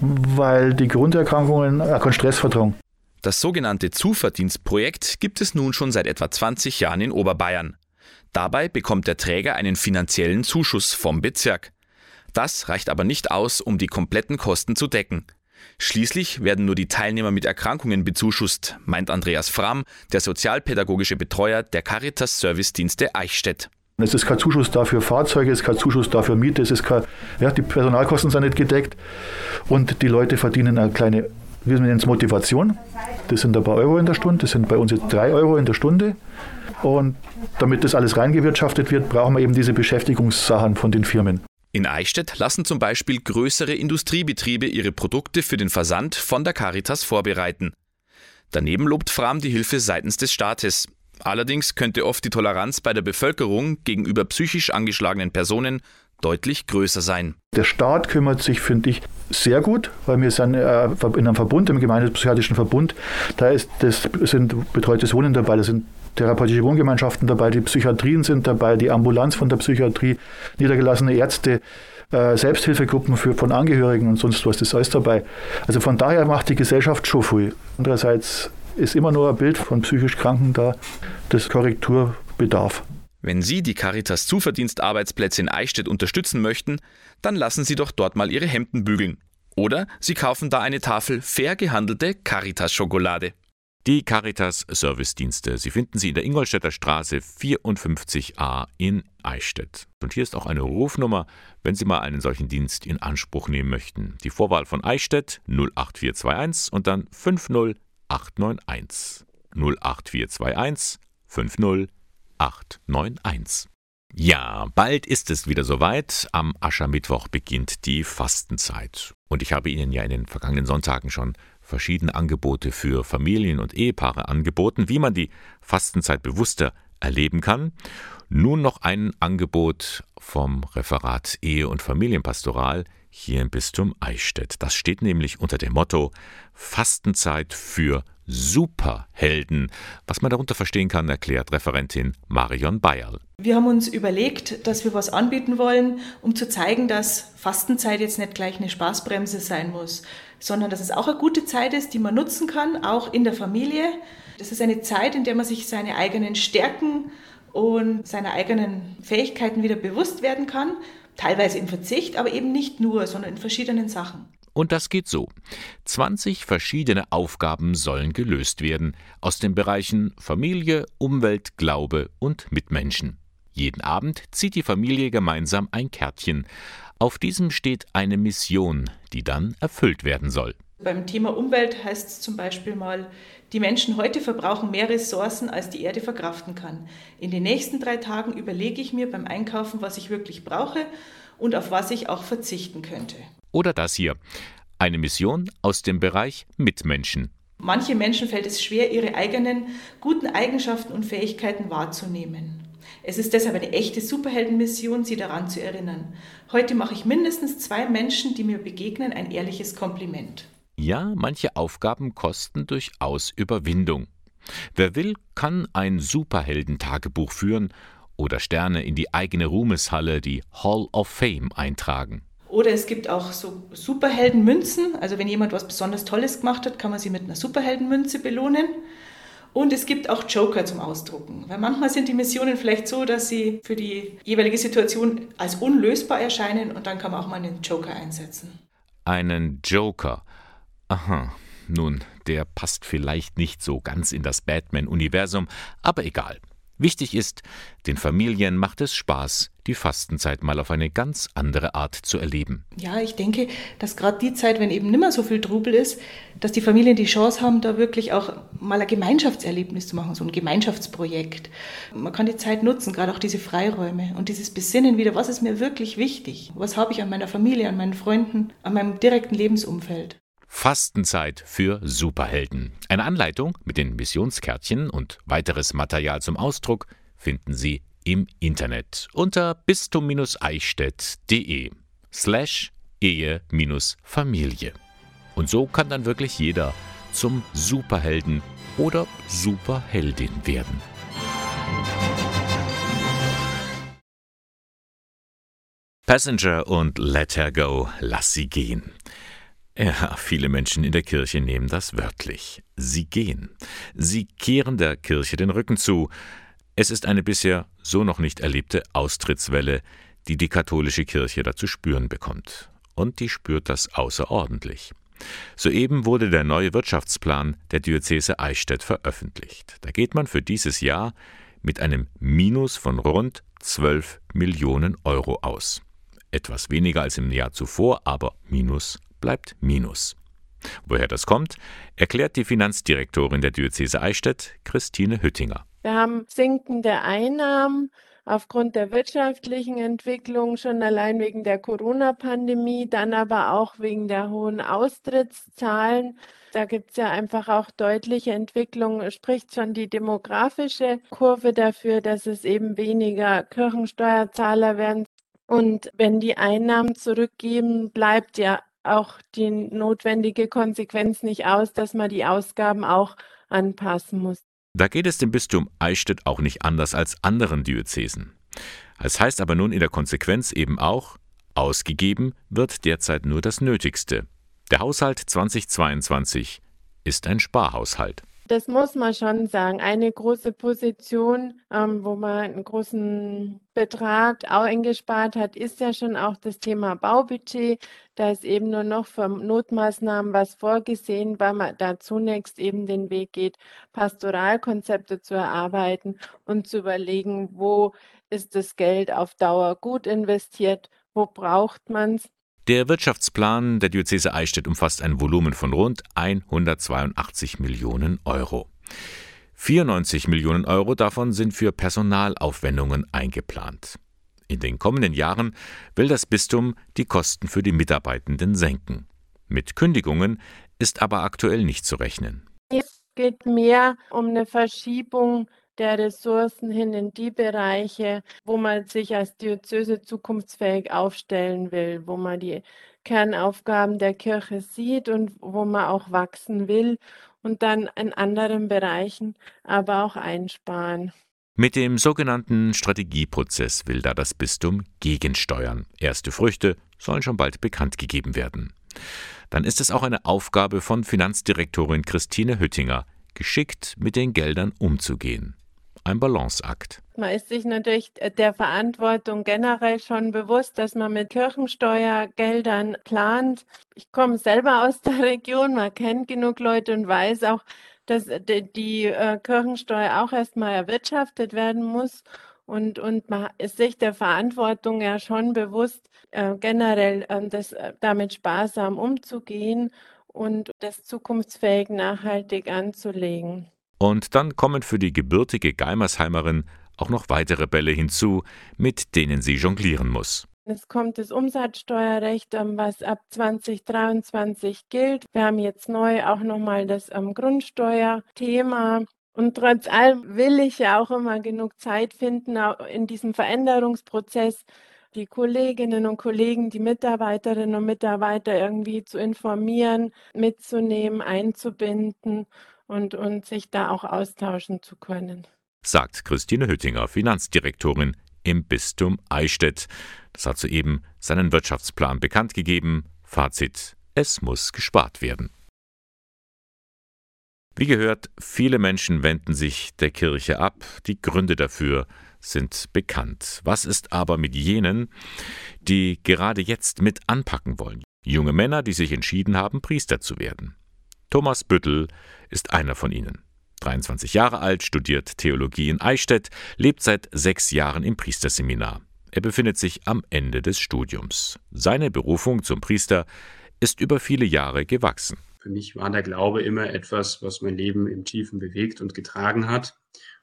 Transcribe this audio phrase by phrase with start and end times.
[0.00, 2.74] weil die Grunderkrankungen auch keinen Stress vertragen.
[3.22, 7.76] Das sogenannte Zuverdienstprojekt gibt es nun schon seit etwa 20 Jahren in Oberbayern.
[8.32, 11.70] Dabei bekommt der Träger einen finanziellen Zuschuss vom Bezirk.
[12.32, 15.24] Das reicht aber nicht aus, um die kompletten Kosten zu decken.
[15.78, 21.82] Schließlich werden nur die Teilnehmer mit Erkrankungen bezuschusst, meint Andreas Fram, der sozialpädagogische Betreuer der
[21.82, 23.70] Caritas Servicedienste Eichstätt.
[23.98, 27.04] Es ist kein Zuschuss dafür Fahrzeuge, es ist kein Zuschuss dafür Miete, es ist kein,
[27.38, 28.96] ja, die Personalkosten sind nicht gedeckt
[29.68, 31.30] und die Leute verdienen eine kleine
[31.64, 32.76] wir nennen es Motivation.
[33.28, 34.42] Das sind ein paar Euro in der Stunde.
[34.42, 36.16] Das sind bei uns jetzt drei Euro in der Stunde.
[36.82, 37.16] Und
[37.58, 41.40] damit das alles reingewirtschaftet wird, brauchen wir eben diese Beschäftigungssachen von den Firmen.
[41.70, 47.04] In Eichstätt lassen zum Beispiel größere Industriebetriebe ihre Produkte für den Versand von der Caritas
[47.04, 47.72] vorbereiten.
[48.50, 50.86] Daneben lobt Fram die Hilfe seitens des Staates.
[51.20, 55.80] Allerdings könnte oft die Toleranz bei der Bevölkerung gegenüber psychisch angeschlagenen Personen
[56.22, 57.34] deutlich größer sein.
[57.54, 61.70] Der Staat kümmert sich, finde ich, sehr gut, weil wir sind äh, in einem Verbund,
[61.70, 62.94] im Gemeindepsychiatrischen Verbund,
[63.36, 65.84] da ist das, sind betreutes Wohnen dabei, da sind
[66.16, 70.18] therapeutische Wohngemeinschaften dabei, die Psychiatrien sind dabei, die Ambulanz von der Psychiatrie,
[70.58, 71.60] niedergelassene Ärzte,
[72.10, 75.24] äh, Selbsthilfegruppen für, von Angehörigen und sonst was, das ist alles dabei.
[75.66, 77.54] Also von daher macht die Gesellschaft schon viel.
[77.78, 80.74] Andererseits ist immer nur ein Bild von psychisch Kranken da,
[81.30, 82.82] das Korrekturbedarf.
[83.22, 86.80] Wenn Sie die Caritas Zuverdienstarbeitsplätze in Eichstätt unterstützen möchten,
[87.22, 89.18] dann lassen Sie doch dort mal Ihre Hemden bügeln.
[89.54, 93.32] Oder Sie kaufen da eine Tafel fair gehandelte Caritas-Schokolade.
[93.86, 95.58] Die Caritas Servicedienste.
[95.58, 99.88] Sie finden sie in der Ingolstädter Straße 54a in Eichstätt.
[100.00, 101.26] Und hier ist auch eine Rufnummer,
[101.64, 104.16] wenn Sie mal einen solchen Dienst in Anspruch nehmen möchten.
[104.22, 109.26] Die Vorwahl von Eichstätt 08421 und dann 50891.
[109.54, 112.01] 08421 50891.
[112.42, 113.68] 891.
[114.14, 116.26] Ja, bald ist es wieder soweit.
[116.32, 119.14] Am Aschermittwoch beginnt die Fastenzeit.
[119.28, 123.74] Und ich habe Ihnen ja in den vergangenen Sonntagen schon verschiedene Angebote für Familien und
[123.74, 125.30] Ehepaare angeboten, wie man die
[125.60, 127.70] Fastenzeit bewusster erleben kann.
[128.28, 134.56] Nun noch ein Angebot vom Referat Ehe- und Familienpastoral hier im Bistum Eichstätt.
[134.58, 136.10] Das steht nämlich unter dem Motto
[136.54, 139.70] Fastenzeit für Superhelden.
[140.06, 143.20] Was man darunter verstehen kann, erklärt Referentin Marion Bayerl.
[143.38, 148.18] Wir haben uns überlegt, dass wir was anbieten wollen, um zu zeigen, dass Fastenzeit jetzt
[148.18, 150.02] nicht gleich eine Spaßbremse sein muss,
[150.38, 153.32] sondern dass es auch eine gute Zeit ist, die man nutzen kann, auch in der
[153.32, 153.84] Familie.
[154.38, 157.10] Das ist eine Zeit, in der man sich seine eigenen Stärken
[157.52, 160.76] und seine eigenen Fähigkeiten wieder bewusst werden kann.
[161.16, 164.26] Teilweise im Verzicht, aber eben nicht nur, sondern in verschiedenen Sachen.
[164.54, 165.28] Und das geht so.
[165.84, 173.18] 20 verschiedene Aufgaben sollen gelöst werden aus den Bereichen Familie, Umwelt, Glaube und Mitmenschen.
[173.52, 176.46] Jeden Abend zieht die Familie gemeinsam ein Kärtchen.
[176.98, 180.54] Auf diesem steht eine Mission, die dann erfüllt werden soll.
[180.82, 183.08] Beim Thema Umwelt heißt es zum Beispiel mal,
[183.52, 186.88] die Menschen heute verbrauchen mehr Ressourcen, als die Erde verkraften kann.
[187.20, 190.86] In den nächsten drei Tagen überlege ich mir beim Einkaufen, was ich wirklich brauche
[191.38, 193.16] und auf was ich auch verzichten könnte.
[193.52, 194.16] Oder das hier.
[194.78, 197.30] Eine Mission aus dem Bereich Mitmenschen.
[197.58, 199.66] Manche Menschen fällt es schwer, ihre eigenen
[200.00, 202.66] guten Eigenschaften und Fähigkeiten wahrzunehmen.
[203.04, 206.12] Es ist deshalb eine echte Superheldenmission, sie daran zu erinnern.
[206.50, 210.46] Heute mache ich mindestens zwei Menschen, die mir begegnen, ein ehrliches Kompliment.
[210.76, 214.08] Ja, manche Aufgaben kosten durchaus Überwindung.
[214.74, 217.72] Wer will, kann ein Superheldentagebuch führen
[218.16, 222.22] oder Sterne in die eigene Ruhmeshalle, die Hall of Fame, eintragen.
[222.52, 224.96] Oder es gibt auch so Superheldenmünzen.
[225.00, 228.66] Also wenn jemand was besonders Tolles gemacht hat, kann man sie mit einer Superheldenmünze belohnen.
[229.54, 231.46] Und es gibt auch Joker zum Ausdrucken.
[231.48, 236.20] Weil manchmal sind die Missionen vielleicht so, dass sie für die jeweilige Situation als unlösbar
[236.20, 238.58] erscheinen und dann kann man auch mal einen Joker einsetzen.
[239.06, 240.22] Einen Joker.
[240.88, 241.34] Aha.
[241.68, 245.48] Nun, der passt vielleicht nicht so ganz in das Batman-Universum,
[245.80, 246.38] aber egal.
[246.78, 247.42] Wichtig ist,
[247.86, 252.64] den Familien macht es Spaß, die Fastenzeit mal auf eine ganz andere Art zu erleben.
[252.76, 253.46] Ja, ich denke,
[253.78, 256.00] dass gerade die Zeit, wenn eben nimmer so viel Trubel ist,
[256.40, 260.24] dass die Familien die Chance haben, da wirklich auch mal ein Gemeinschaftserlebnis zu machen, so
[260.24, 261.50] ein Gemeinschaftsprojekt.
[261.94, 265.42] Man kann die Zeit nutzen, gerade auch diese Freiräume und dieses Besinnen wieder, was ist
[265.42, 266.52] mir wirklich wichtig?
[266.54, 270.21] Was habe ich an meiner Familie, an meinen Freunden, an meinem direkten Lebensumfeld?
[270.54, 272.70] Fastenzeit für Superhelden.
[272.88, 279.54] Eine Anleitung mit den Missionskärtchen und weiteres Material zum Ausdruck finden Sie im Internet unter
[279.54, 281.72] bistum-eichstätt.de
[282.12, 284.72] slash Ehe-Familie.
[285.34, 286.72] Und so kann dann wirklich jeder
[287.12, 288.40] zum Superhelden
[288.78, 290.80] oder Superheldin werden.
[296.06, 298.92] Passenger und Let Her Go, lass sie gehen.
[299.76, 302.62] Ja, viele Menschen in der Kirche nehmen das wörtlich.
[302.76, 303.50] Sie gehen.
[303.94, 306.10] Sie kehren der Kirche den Rücken zu.
[306.76, 309.80] Es ist eine bisher so noch nicht erlebte Austrittswelle,
[310.28, 312.70] die die katholische Kirche da zu spüren bekommt.
[312.94, 314.92] Und die spürt das außerordentlich.
[315.56, 319.76] Soeben wurde der neue Wirtschaftsplan der Diözese Eichstätt veröffentlicht.
[319.80, 321.14] Da geht man für dieses Jahr
[321.62, 325.80] mit einem Minus von rund 12 Millionen Euro aus.
[326.30, 330.14] Etwas weniger als im Jahr zuvor, aber Minus bleibt Minus.
[330.86, 331.56] Woher das kommt,
[331.96, 335.64] erklärt die Finanzdirektorin der Diözese Eichstätt, Christine Hüttinger.
[335.82, 337.90] Wir haben sinkende Einnahmen
[338.24, 344.60] aufgrund der wirtschaftlichen Entwicklung, schon allein wegen der Corona-Pandemie, dann aber auch wegen der hohen
[344.60, 346.18] Austrittszahlen.
[346.52, 352.26] Da gibt es ja einfach auch deutliche Entwicklungen, spricht schon die demografische Kurve dafür, dass
[352.26, 355.06] es eben weniger Kirchensteuerzahler werden.
[355.46, 362.08] Und wenn die Einnahmen zurückgeben, bleibt ja auch die notwendige Konsequenz nicht aus, dass man
[362.08, 363.16] die Ausgaben auch
[363.48, 364.42] anpassen muss.
[364.74, 368.32] Da geht es dem Bistum Eichstätt auch nicht anders als anderen Diözesen.
[368.98, 371.18] Es heißt aber nun in der Konsequenz eben auch,
[371.54, 374.26] ausgegeben wird derzeit nur das Nötigste.
[374.70, 376.62] Der Haushalt 2022
[377.04, 378.22] ist ein Sparhaushalt.
[378.52, 379.80] Das muss man schon sagen.
[379.80, 386.16] Eine große Position, ähm, wo man einen großen Betrag auch eingespart hat, ist ja schon
[386.18, 387.82] auch das Thema Baubudget.
[388.14, 393.08] Da ist eben nur noch für Notmaßnahmen was vorgesehen, weil man da zunächst eben den
[393.08, 393.56] Weg geht,
[393.92, 397.94] Pastoralkonzepte zu erarbeiten und zu überlegen, wo
[398.28, 402.28] ist das Geld auf Dauer gut investiert, wo braucht man es
[402.72, 408.70] der Wirtschaftsplan der Diözese Eichstätt umfasst ein Volumen von rund 182 Millionen Euro.
[409.56, 413.98] 94 Millionen Euro davon sind für Personalaufwendungen eingeplant.
[414.48, 415.54] In den kommenden Jahren
[415.96, 419.06] will das Bistum die Kosten für die Mitarbeitenden senken.
[419.48, 420.40] Mit Kündigungen
[420.78, 422.48] ist aber aktuell nicht zu rechnen.
[422.70, 425.46] Es geht mehr um eine Verschiebung
[425.82, 432.16] der Ressourcen hin in die Bereiche, wo man sich als Diözese zukunftsfähig aufstellen will, wo
[432.16, 432.62] man die
[433.04, 436.98] Kernaufgaben der Kirche sieht und wo man auch wachsen will
[437.42, 441.12] und dann in anderen Bereichen aber auch einsparen.
[441.56, 445.86] Mit dem sogenannten Strategieprozess will da das Bistum gegensteuern.
[445.98, 448.72] Erste Früchte sollen schon bald bekannt gegeben werden.
[449.50, 455.56] Dann ist es auch eine Aufgabe von Finanzdirektorin Christine Hüttinger, geschickt mit den Geldern umzugehen
[456.04, 457.02] ein Balanceakt.
[457.16, 463.66] Man ist sich natürlich der Verantwortung generell schon bewusst, dass man mit Kirchensteuergeldern plant.
[463.94, 467.62] Ich komme selber aus der Region, man kennt genug Leute und weiß auch,
[468.06, 472.24] dass die äh, Kirchensteuer auch erstmal erwirtschaftet werden muss.
[472.66, 477.92] Und, und man ist sich der Verantwortung ja schon bewusst, äh, generell äh, das, äh,
[478.00, 479.90] damit sparsam umzugehen
[480.28, 483.70] und das zukunftsfähig nachhaltig anzulegen.
[484.02, 486.64] Und dann kommen für die gebürtige Geimersheimerin
[486.96, 488.42] auch noch weitere Bälle hinzu,
[488.76, 490.48] mit denen sie jonglieren muss.
[490.64, 495.26] Es kommt das Umsatzsteuerrecht, ähm, was ab 2023 gilt.
[495.32, 499.04] Wir haben jetzt neu auch nochmal das ähm, Grundsteuerthema.
[499.34, 502.56] Und trotz allem will ich ja auch immer genug Zeit finden,
[502.92, 504.64] in diesem Veränderungsprozess
[505.14, 512.46] die Kolleginnen und Kollegen, die Mitarbeiterinnen und Mitarbeiter irgendwie zu informieren, mitzunehmen, einzubinden
[512.92, 515.46] und, und sich da auch austauschen zu können.
[515.84, 519.88] Sagt Christine Hüttinger, Finanzdirektorin im Bistum Eichstätt.
[520.32, 523.04] Das hat soeben seinen Wirtschaftsplan bekannt gegeben.
[523.24, 525.50] Fazit: Es muss gespart werden.
[527.74, 530.84] Wie gehört, viele Menschen wenden sich der Kirche ab.
[531.06, 532.06] Die Gründe dafür
[532.38, 533.60] sind bekannt.
[533.64, 535.08] Was ist aber mit jenen,
[535.80, 538.02] die gerade jetzt mit anpacken wollen?
[538.24, 540.76] Junge Männer, die sich entschieden haben, Priester zu werden.
[541.32, 542.08] Thomas Büttel
[542.50, 543.38] ist einer von ihnen.
[543.80, 549.00] 23 Jahre alt, studiert Theologie in Eichstätt, lebt seit sechs Jahren im Priesterseminar.
[549.30, 551.58] Er befindet sich am Ende des Studiums.
[551.70, 553.24] Seine Berufung zum Priester
[553.80, 555.38] ist über viele Jahre gewachsen.
[555.58, 559.70] Für mich war der Glaube immer etwas, was mein Leben im Tiefen bewegt und getragen
[559.70, 559.94] hat.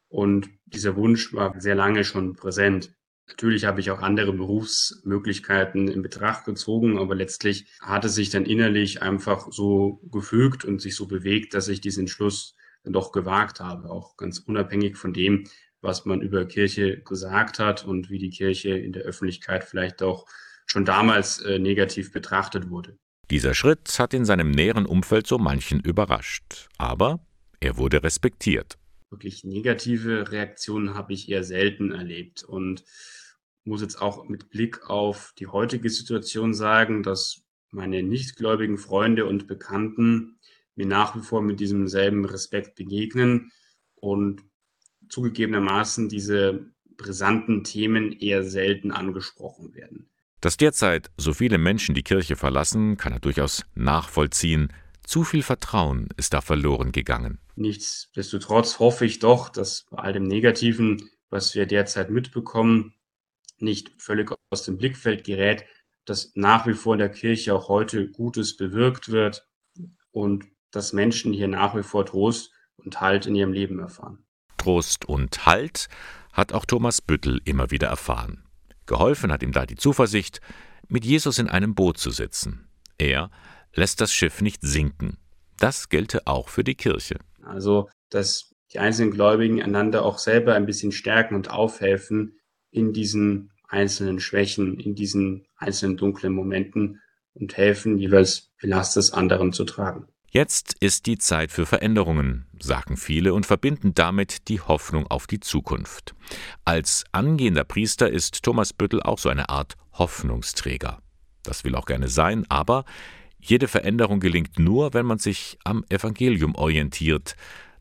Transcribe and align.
Und 0.08 0.50
dieser 0.66 0.96
Wunsch 0.96 1.36
war 1.36 1.62
sehr 1.62 1.76
lange 1.76 2.04
schon 2.04 2.34
präsent. 2.36 2.96
Natürlich 3.30 3.66
habe 3.66 3.80
ich 3.80 3.92
auch 3.92 4.02
andere 4.02 4.34
Berufsmöglichkeiten 4.34 5.88
in 5.88 6.02
Betracht 6.02 6.46
gezogen, 6.46 6.98
aber 6.98 7.16
letztlich 7.16 7.68
hat 7.80 8.04
es 8.04 8.16
sich 8.16 8.32
dann 8.32 8.46
innerlich 8.46 9.02
einfach 9.02 9.52
so 9.52 10.02
gefügt 10.12 10.66
und 10.66 10.82
sich 10.82 10.96
so 10.96 11.08
bewegt, 11.08 11.54
dass 11.54 11.68
ich 11.68 11.80
diesen 11.80 12.02
Entschluss 12.02 12.56
dann 12.84 12.94
doch 12.94 13.12
gewagt 13.12 13.60
habe, 13.60 13.90
auch 13.90 14.18
ganz 14.18 14.40
unabhängig 14.40 14.98
von 14.98 15.14
dem, 15.14 15.46
was 15.82 16.06
man 16.06 16.22
über 16.22 16.46
Kirche 16.46 17.02
gesagt 17.02 17.60
hat 17.60 17.86
und 17.86 18.10
wie 18.10 18.18
die 18.18 18.32
Kirche 18.32 18.72
in 18.72 18.94
der 18.94 19.04
Öffentlichkeit 19.04 19.64
vielleicht 19.64 20.02
auch 20.02 20.26
schon 20.66 20.84
damals 20.84 21.40
äh, 21.40 21.60
negativ 21.60 22.12
betrachtet 22.12 22.70
wurde. 22.70 22.98
Dieser 23.30 23.54
Schritt 23.54 24.00
hat 24.00 24.14
in 24.14 24.26
seinem 24.26 24.52
näheren 24.52 24.86
Umfeld 24.86 25.28
so 25.28 25.38
manchen 25.38 25.80
überrascht, 25.80 26.68
aber 26.78 27.20
er 27.60 27.78
wurde 27.78 28.02
respektiert. 28.02 28.78
Wirklich 29.12 29.44
negative 29.44 30.32
Reaktionen 30.32 30.96
habe 30.96 31.14
ich 31.14 31.30
eher 31.30 31.44
selten 31.44 31.92
erlebt 31.92 32.44
und 32.44 32.84
muss 33.64 33.82
jetzt 33.82 34.02
auch 34.02 34.28
mit 34.28 34.50
Blick 34.50 34.90
auf 34.90 35.34
die 35.38 35.48
heutige 35.48 35.90
Situation 35.90 36.54
sagen, 36.54 37.04
dass 37.04 37.42
meine 37.72 38.02
nichtgläubigen 38.04 38.78
Freunde 38.78 39.26
und 39.26 39.48
Bekannten 39.48 40.40
mir 40.76 40.88
nach 40.88 41.16
wie 41.16 41.22
vor 41.22 41.42
mit 41.42 41.60
diesem 41.60 41.88
selben 41.88 42.26
Respekt 42.26 42.76
begegnen 42.76 43.52
und 43.96 44.44
zugegebenermaßen 45.10 46.10
diese 46.10 46.72
brisanten 46.98 47.64
Themen 47.64 48.12
eher 48.12 48.44
selten 48.44 48.92
angesprochen 48.92 49.74
werden. 49.74 50.10
Dass 50.42 50.58
derzeit 50.58 51.12
so 51.18 51.34
viele 51.34 51.58
Menschen 51.58 51.96
die 51.96 52.04
Kirche 52.04 52.36
verlassen, 52.36 52.98
kann 52.98 53.14
er 53.14 53.20
durchaus 53.20 53.66
nachvollziehen. 53.76 54.72
Zu 55.04 55.24
viel 55.24 55.44
Vertrauen 55.44 56.10
ist 56.18 56.34
da 56.34 56.42
verloren 56.42 56.92
gegangen. 56.92 57.40
Nichtsdestotrotz 57.56 58.80
hoffe 58.80 59.06
ich 59.06 59.20
doch, 59.20 59.50
dass 59.50 59.86
bei 59.90 59.98
all 59.98 60.14
dem 60.14 60.24
Negativen, 60.24 61.10
was 61.30 61.56
wir 61.56 61.66
derzeit 61.66 62.10
mitbekommen, 62.10 62.94
nicht 63.62 64.02
völlig 64.02 64.32
aus 64.52 64.64
dem 64.64 64.78
Blickfeld 64.78 65.24
gerät, 65.24 65.66
dass 66.06 66.32
nach 66.36 66.66
wie 66.66 66.74
vor 66.74 66.94
in 66.94 67.00
der 67.00 67.10
Kirche 67.10 67.54
auch 67.54 67.70
heute 67.70 68.10
Gutes 68.10 68.58
bewirkt 68.58 69.10
wird 69.10 69.48
und 70.12 70.46
dass 70.72 70.94
Menschen 70.94 71.34
hier 71.34 71.48
nach 71.48 71.76
wie 71.76 71.84
vor 71.84 72.06
Trost 72.06 72.52
und 72.78 73.02
Halt 73.02 73.26
in 73.26 73.36
ihrem 73.36 73.54
Leben 73.54 73.80
erfahren. 73.80 74.26
Trost 74.58 75.06
und 75.06 75.46
Halt 75.46 75.88
hat 76.34 76.54
auch 76.54 76.66
Thomas 76.66 77.02
Büttel 77.02 77.42
immer 77.46 77.72
wieder 77.72 77.88
erfahren. 77.88 78.44
Geholfen 78.86 79.32
hat 79.32 79.44
ihm 79.44 79.52
da 79.52 79.66
die 79.66 79.76
Zuversicht, 79.76 80.42
mit 80.88 81.06
Jesus 81.06 81.38
in 81.38 81.48
einem 81.48 81.76
Boot 81.76 81.98
zu 81.98 82.10
sitzen. 82.10 82.68
Er 82.98 83.30
lässt 83.74 84.02
das 84.02 84.12
Schiff 84.12 84.42
nicht 84.42 84.62
sinken. 84.62 85.18
Das 85.58 85.90
gelte 85.90 86.26
auch 86.26 86.50
für 86.50 86.64
die 86.64 86.76
Kirche. 86.76 87.20
Also, 87.44 87.90
dass 88.10 88.56
die 88.74 88.80
einzelnen 88.80 89.12
Gläubigen 89.12 89.62
einander 89.62 90.04
auch 90.06 90.18
selber 90.18 90.56
ein 90.56 90.66
bisschen 90.66 90.92
stärken 90.92 91.36
und 91.36 91.52
aufhelfen 91.52 92.39
in 92.72 92.94
diesen 92.94 93.52
einzelnen 93.68 94.20
Schwächen, 94.20 94.80
in 94.80 94.96
diesen 94.96 95.46
einzelnen 95.58 95.98
dunklen 95.98 96.34
Momenten 96.34 97.02
und 97.34 97.56
helfen, 97.58 97.98
jeweils 97.98 98.52
die 98.62 98.68
Last 98.68 98.96
des 98.96 99.14
anderen 99.14 99.54
zu 99.54 99.64
tragen. 99.64 100.08
Jetzt 100.32 100.76
ist 100.80 101.08
die 101.08 101.18
Zeit 101.18 101.52
für 101.52 101.66
Veränderungen, 101.66 102.46
sagen 102.60 102.98
viele 102.98 103.34
und 103.34 103.48
verbinden 103.48 103.96
damit 103.96 104.48
die 104.48 104.62
Hoffnung 104.62 105.08
auf 105.08 105.26
die 105.26 105.40
Zukunft. 105.40 106.14
Als 106.66 107.04
angehender 107.12 107.64
Priester 107.64 108.12
ist 108.12 108.44
Thomas 108.44 108.74
Büttel 108.74 109.02
auch 109.02 109.18
so 109.18 109.30
eine 109.30 109.50
Art 109.50 109.76
Hoffnungsträger. 109.94 111.02
Das 111.42 111.64
will 111.64 111.74
auch 111.76 111.86
gerne 111.86 112.10
sein, 112.10 112.46
aber 112.48 112.86
jede 113.40 113.68
Veränderung 113.68 114.20
gelingt 114.20 114.60
nur, 114.60 114.94
wenn 114.94 115.06
man 115.06 115.18
sich 115.18 115.58
am 115.64 115.84
Evangelium 115.90 116.54
orientiert. 116.54 117.36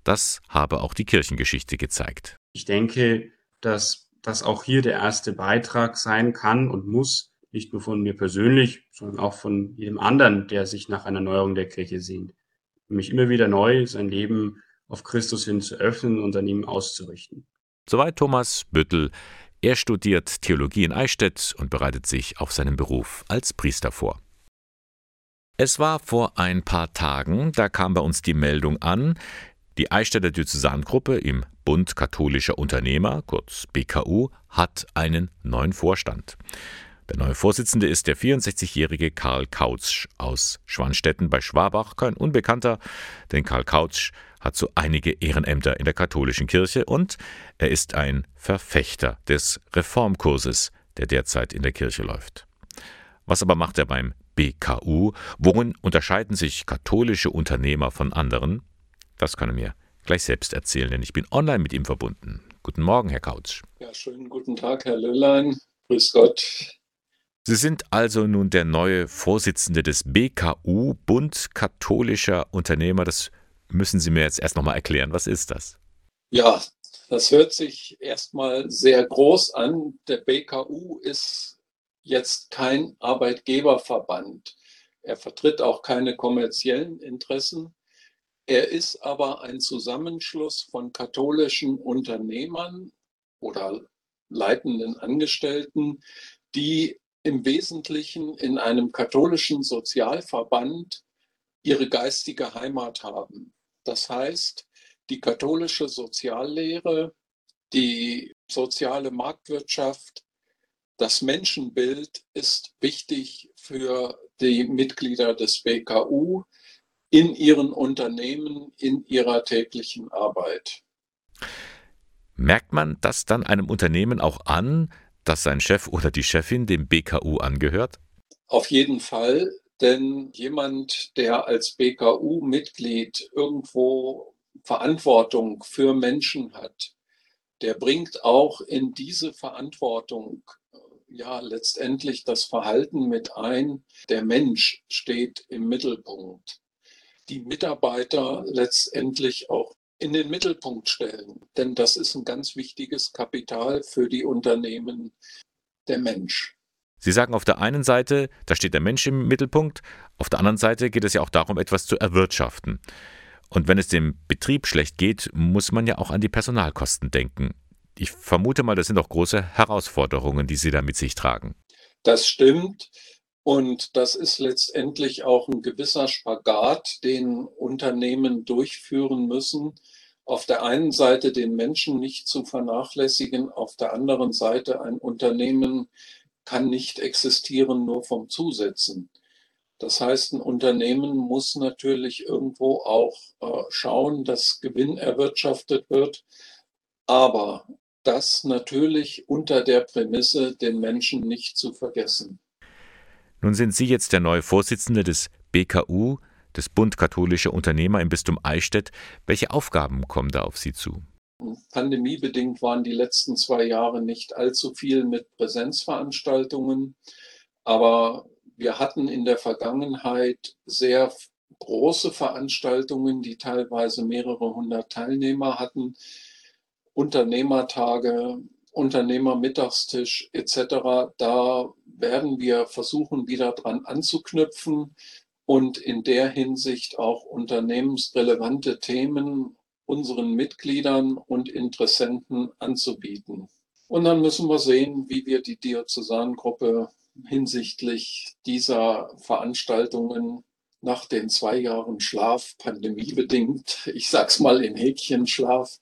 Das 0.05 0.40
habe 0.48 0.81
auch 0.81 0.94
die 0.94 1.05
Kirchengeschichte 1.05 1.77
gezeigt. 1.77 2.37
Ich 2.53 2.64
denke, 2.64 3.31
dass 3.61 4.07
das 4.28 4.42
auch 4.42 4.62
hier 4.62 4.82
der 4.82 4.92
erste 4.92 5.32
Beitrag 5.32 5.96
sein 5.96 6.34
kann 6.34 6.70
und 6.70 6.86
muss, 6.86 7.32
nicht 7.50 7.72
nur 7.72 7.80
von 7.80 8.02
mir 8.02 8.14
persönlich, 8.14 8.86
sondern 8.92 9.18
auch 9.18 9.32
von 9.32 9.74
jedem 9.76 9.98
anderen, 9.98 10.48
der 10.48 10.66
sich 10.66 10.90
nach 10.90 11.06
einer 11.06 11.20
Neuerung 11.20 11.54
der 11.54 11.66
Kirche 11.66 12.00
sehnt. 12.00 12.34
Nämlich 12.88 13.10
immer 13.10 13.30
wieder 13.30 13.48
neu 13.48 13.86
sein 13.86 14.08
Leben 14.08 14.62
auf 14.86 15.02
Christus 15.02 15.46
hin 15.46 15.62
zu 15.62 15.76
öffnen 15.76 16.22
und 16.22 16.36
an 16.36 16.46
ihm 16.46 16.66
auszurichten. 16.66 17.46
Soweit 17.88 18.16
Thomas 18.16 18.66
Büttel. 18.70 19.10
Er 19.62 19.76
studiert 19.76 20.42
Theologie 20.42 20.84
in 20.84 20.92
Eichstätt 20.92 21.54
und 21.58 21.70
bereitet 21.70 22.06
sich 22.06 22.38
auf 22.38 22.52
seinen 22.52 22.76
Beruf 22.76 23.24
als 23.28 23.54
Priester 23.54 23.90
vor. 23.90 24.20
Es 25.56 25.78
war 25.78 26.00
vor 26.00 26.38
ein 26.38 26.62
paar 26.62 26.92
Tagen, 26.92 27.52
da 27.52 27.70
kam 27.70 27.94
bei 27.94 28.02
uns 28.02 28.20
die 28.20 28.34
Meldung 28.34 28.80
an, 28.82 29.18
die 29.78 29.90
Eichstätter 29.90 30.30
Diözesangruppe 30.30 31.16
im 31.16 31.44
Bund 31.68 31.96
katholischer 31.96 32.57
Unternehmer, 32.57 33.20
kurz 33.26 33.66
BKU, 33.70 34.31
hat 34.48 34.87
einen 34.94 35.31
neuen 35.42 35.74
Vorstand. 35.74 36.38
Der 37.11 37.18
neue 37.18 37.35
Vorsitzende 37.35 37.87
ist 37.87 38.07
der 38.07 38.16
64-jährige 38.16 39.11
Karl 39.11 39.46
Kautsch 39.46 40.07
aus 40.16 40.61
Schwanstetten 40.64 41.28
bei 41.28 41.42
Schwabach, 41.42 41.96
kein 41.96 42.14
Unbekannter, 42.14 42.78
denn 43.33 43.44
Karl 43.44 43.64
Kautsch 43.64 44.12
hat 44.40 44.57
so 44.57 44.70
einige 44.76 45.11
Ehrenämter 45.11 45.78
in 45.78 45.85
der 45.85 45.92
katholischen 45.92 46.46
Kirche 46.46 46.87
und 46.87 47.18
er 47.59 47.70
ist 47.70 47.94
ein 47.94 48.26
Verfechter 48.35 49.18
des 49.28 49.61
Reformkurses, 49.76 50.72
der 50.96 51.07
derzeit 51.07 51.52
in 51.52 51.61
der 51.61 51.72
Kirche 51.72 52.02
läuft. 52.02 52.46
Was 53.26 53.42
aber 53.42 53.57
macht 53.57 53.76
er 53.76 53.85
beim 53.85 54.14
BKU? 54.37 55.12
Worin 55.37 55.74
unterscheiden 55.83 56.35
sich 56.35 56.64
katholische 56.64 57.28
Unternehmer 57.28 57.90
von 57.90 58.14
anderen? 58.14 58.62
Das 59.18 59.37
kann 59.37 59.50
er 59.50 59.54
mir 59.54 59.74
gleich 60.08 60.24
selbst 60.24 60.54
erzählen, 60.54 60.90
denn 60.90 61.02
ich 61.02 61.12
bin 61.12 61.26
online 61.30 61.58
mit 61.58 61.74
ihm 61.74 61.84
verbunden. 61.84 62.42
Guten 62.62 62.82
Morgen, 62.82 63.10
Herr 63.10 63.20
Kautsch. 63.20 63.62
Ja, 63.78 63.92
schönen 63.92 64.30
guten 64.30 64.56
Tag, 64.56 64.86
Herr 64.86 64.96
Löhlein. 64.96 65.54
Grüß 65.88 66.12
Gott. 66.12 66.78
Sie 67.46 67.54
sind 67.54 67.82
also 67.90 68.26
nun 68.26 68.48
der 68.48 68.64
neue 68.64 69.06
Vorsitzende 69.06 69.82
des 69.82 70.04
BKU, 70.06 70.94
Bund 71.04 71.54
katholischer 71.54 72.46
Unternehmer. 72.52 73.04
Das 73.04 73.30
müssen 73.70 74.00
Sie 74.00 74.10
mir 74.10 74.22
jetzt 74.22 74.40
erst 74.40 74.56
nochmal 74.56 74.76
erklären. 74.76 75.12
Was 75.12 75.26
ist 75.26 75.50
das? 75.50 75.78
Ja, 76.30 76.62
das 77.10 77.30
hört 77.30 77.52
sich 77.52 77.98
erstmal 78.00 78.70
sehr 78.70 79.04
groß 79.04 79.52
an. 79.54 79.98
Der 80.08 80.18
BKU 80.18 81.00
ist 81.00 81.58
jetzt 82.02 82.50
kein 82.50 82.96
Arbeitgeberverband. 82.98 84.56
Er 85.02 85.16
vertritt 85.16 85.60
auch 85.60 85.82
keine 85.82 86.16
kommerziellen 86.16 86.98
Interessen. 87.00 87.74
Er 88.48 88.68
ist 88.68 88.96
aber 89.02 89.42
ein 89.42 89.61
Zusammenschluss 89.61 90.62
von 90.62 90.90
katholischen 90.90 91.76
Unternehmern 91.76 92.90
oder 93.40 93.82
leitenden 94.30 94.96
Angestellten, 94.96 96.02
die 96.54 96.98
im 97.24 97.44
Wesentlichen 97.44 98.32
in 98.38 98.56
einem 98.56 98.90
katholischen 98.90 99.62
Sozialverband 99.62 101.02
ihre 101.62 101.90
geistige 101.90 102.54
Heimat 102.54 103.02
haben. 103.02 103.52
Das 103.84 104.08
heißt, 104.08 104.66
die 105.11 105.20
katholische 105.20 105.87
Soziallehre, 105.87 107.14
die 107.74 108.34
soziale 108.50 109.11
Marktwirtschaft, 109.11 110.24
das 110.96 111.20
Menschenbild 111.20 112.24
ist 112.32 112.74
wichtig 112.80 113.50
für 113.56 114.18
die 114.40 114.64
Mitglieder 114.64 115.34
des 115.34 115.62
BKU 115.62 116.44
in 117.10 117.34
ihren 117.34 117.72
Unternehmen, 117.72 118.72
in 118.76 119.04
ihrer 119.06 119.44
täglichen 119.44 120.10
Arbeit. 120.12 120.82
Merkt 122.36 122.72
man 122.72 122.98
das 123.00 123.24
dann 123.24 123.42
einem 123.42 123.68
Unternehmen 123.68 124.20
auch 124.20 124.46
an, 124.46 124.92
dass 125.24 125.42
sein 125.42 125.60
Chef 125.60 125.88
oder 125.88 126.10
die 126.10 126.22
Chefin 126.22 126.66
dem 126.66 126.86
BKU 126.86 127.38
angehört? 127.38 127.98
Auf 128.46 128.70
jeden 128.70 129.00
Fall, 129.00 129.50
denn 129.80 130.30
jemand, 130.32 131.16
der 131.16 131.46
als 131.46 131.72
BKU-Mitglied 131.72 133.30
irgendwo 133.34 134.34
Verantwortung 134.62 135.62
für 135.64 135.94
Menschen 135.94 136.54
hat, 136.54 136.92
der 137.62 137.74
bringt 137.74 138.24
auch 138.24 138.60
in 138.60 138.94
diese 138.94 139.32
Verantwortung 139.32 140.42
ja 141.08 141.40
letztendlich 141.40 142.24
das 142.24 142.44
Verhalten 142.44 143.08
mit 143.08 143.36
ein. 143.36 143.84
Der 144.08 144.24
Mensch 144.24 144.84
steht 144.88 145.44
im 145.48 145.66
Mittelpunkt. 145.68 146.60
Die 147.28 147.40
Mitarbeiter 147.40 148.44
letztendlich 148.46 149.50
auch 149.50 149.74
in 149.98 150.12
den 150.12 150.30
Mittelpunkt 150.30 150.88
stellen, 150.88 151.40
denn 151.56 151.74
das 151.74 151.96
ist 151.96 152.14
ein 152.14 152.24
ganz 152.24 152.56
wichtiges 152.56 153.12
Kapital 153.12 153.82
für 153.82 154.08
die 154.08 154.24
Unternehmen, 154.24 155.12
der 155.88 155.98
Mensch. 155.98 156.56
Sie 157.00 157.12
sagen 157.12 157.34
auf 157.34 157.44
der 157.44 157.58
einen 157.58 157.84
Seite, 157.84 158.28
da 158.46 158.56
steht 158.56 158.74
der 158.74 158.80
Mensch 158.80 159.06
im 159.06 159.28
Mittelpunkt, 159.28 159.82
auf 160.16 160.28
der 160.28 160.38
anderen 160.38 160.56
Seite 160.56 160.90
geht 160.90 161.04
es 161.04 161.14
ja 161.14 161.20
auch 161.20 161.30
darum, 161.30 161.58
etwas 161.58 161.86
zu 161.86 161.98
erwirtschaften. 161.98 162.80
Und 163.50 163.68
wenn 163.68 163.78
es 163.78 163.88
dem 163.88 164.18
Betrieb 164.28 164.66
schlecht 164.66 164.98
geht, 164.98 165.30
muss 165.32 165.72
man 165.72 165.86
ja 165.86 165.98
auch 165.98 166.10
an 166.10 166.20
die 166.20 166.28
Personalkosten 166.28 167.10
denken. 167.10 167.54
Ich 167.96 168.10
vermute 168.12 168.62
mal, 168.62 168.74
das 168.74 168.88
sind 168.88 168.98
auch 168.98 169.08
große 169.08 169.42
Herausforderungen, 169.42 170.46
die 170.46 170.56
Sie 170.56 170.70
da 170.70 170.82
mit 170.82 170.96
sich 170.96 171.14
tragen. 171.14 171.54
Das 172.02 172.28
stimmt. 172.28 172.90
Und 173.48 173.96
das 173.96 174.14
ist 174.14 174.40
letztendlich 174.40 175.24
auch 175.24 175.48
ein 175.48 175.62
gewisser 175.62 176.06
Spagat, 176.06 177.02
den 177.02 177.46
Unternehmen 177.46 178.44
durchführen 178.44 179.26
müssen. 179.26 179.74
Auf 180.26 180.44
der 180.44 180.62
einen 180.64 180.92
Seite 180.92 181.32
den 181.32 181.56
Menschen 181.56 181.98
nicht 181.98 182.28
zu 182.28 182.44
vernachlässigen, 182.44 183.48
auf 183.50 183.74
der 183.76 183.94
anderen 183.94 184.34
Seite 184.34 184.82
ein 184.82 184.98
Unternehmen 184.98 185.88
kann 186.44 186.68
nicht 186.68 186.98
existieren 186.98 187.87
nur 187.87 188.04
vom 188.04 188.28
Zusetzen. 188.28 189.08
Das 189.78 190.02
heißt, 190.02 190.34
ein 190.34 190.42
Unternehmen 190.42 191.16
muss 191.16 191.54
natürlich 191.54 192.26
irgendwo 192.26 192.82
auch 192.82 193.16
äh, 193.40 193.62
schauen, 193.70 194.24
dass 194.24 194.61
Gewinn 194.61 194.98
erwirtschaftet 194.98 195.88
wird, 195.88 196.22
aber 197.06 197.66
das 198.02 198.44
natürlich 198.44 199.26
unter 199.26 199.64
der 199.64 199.80
Prämisse, 199.80 200.54
den 200.54 200.80
Menschen 200.80 201.20
nicht 201.22 201.56
zu 201.56 201.72
vergessen. 201.72 202.40
Nun 203.40 203.55
sind 203.55 203.74
Sie 203.74 203.87
jetzt 203.87 204.12
der 204.12 204.20
neue 204.20 204.42
Vorsitzende 204.42 205.05
des 205.05 205.31
BKU, 205.53 206.18
des 206.57 206.68
Bund 206.68 206.96
Katholischer 206.96 207.55
Unternehmer 207.55 208.01
im 208.01 208.09
Bistum 208.09 208.38
Eichstätt. 208.42 208.90
Welche 209.27 209.51
Aufgaben 209.51 210.09
kommen 210.09 210.31
da 210.31 210.42
auf 210.42 210.59
Sie 210.59 210.72
zu? 210.72 211.03
Pandemiebedingt 211.72 212.61
waren 212.62 212.83
die 212.83 212.92
letzten 212.92 213.37
zwei 213.37 213.64
Jahre 213.64 214.03
nicht 214.03 214.35
allzu 214.37 214.74
viel 214.74 215.05
mit 215.05 215.29
Präsenzveranstaltungen, 215.37 216.96
aber 217.62 218.27
wir 218.57 218.81
hatten 218.81 219.07
in 219.07 219.24
der 219.24 219.38
Vergangenheit 219.38 220.57
sehr 220.66 221.12
große 221.61 222.11
Veranstaltungen, 222.11 223.22
die 223.22 223.38
teilweise 223.38 224.05
mehrere 224.05 224.53
hundert 224.55 224.90
Teilnehmer 224.90 225.61
hatten, 225.61 225.94
Unternehmertage, 226.92 228.38
Unternehmermittagstisch 228.78 230.30
etc. 230.32 231.10
Da 231.16 231.68
werden 231.84 232.38
wir 232.38 232.66
versuchen, 232.66 233.26
wieder 233.26 233.50
dran 233.50 233.84
anzuknüpfen 233.84 234.94
und 235.46 235.78
in 235.78 236.04
der 236.04 236.28
Hinsicht 236.28 236.96
auch 236.96 237.24
unternehmensrelevante 237.24 238.78
Themen 238.78 239.56
unseren 239.84 240.32
Mitgliedern 240.34 241.16
und 241.16 241.48
Interessenten 241.48 242.50
anzubieten. 242.60 243.48
Und 243.88 244.04
dann 244.04 244.20
müssen 244.20 244.48
wir 244.48 244.60
sehen, 244.60 245.06
wie 245.08 245.26
wir 245.26 245.42
die 245.42 245.56
Diözesangruppe 245.56 246.88
hinsichtlich 247.26 248.36
dieser 248.46 249.10
Veranstaltungen 249.18 250.44
nach 250.82 251.06
den 251.06 251.28
zwei 251.30 251.56
Jahren 251.56 251.98
Schlaf, 251.98 252.54
pandemiebedingt, 252.58 253.90
ich 253.92 254.08
sag's 254.08 254.38
mal 254.38 254.62
in 254.62 254.76
Häkchenschlaf, 254.76 255.80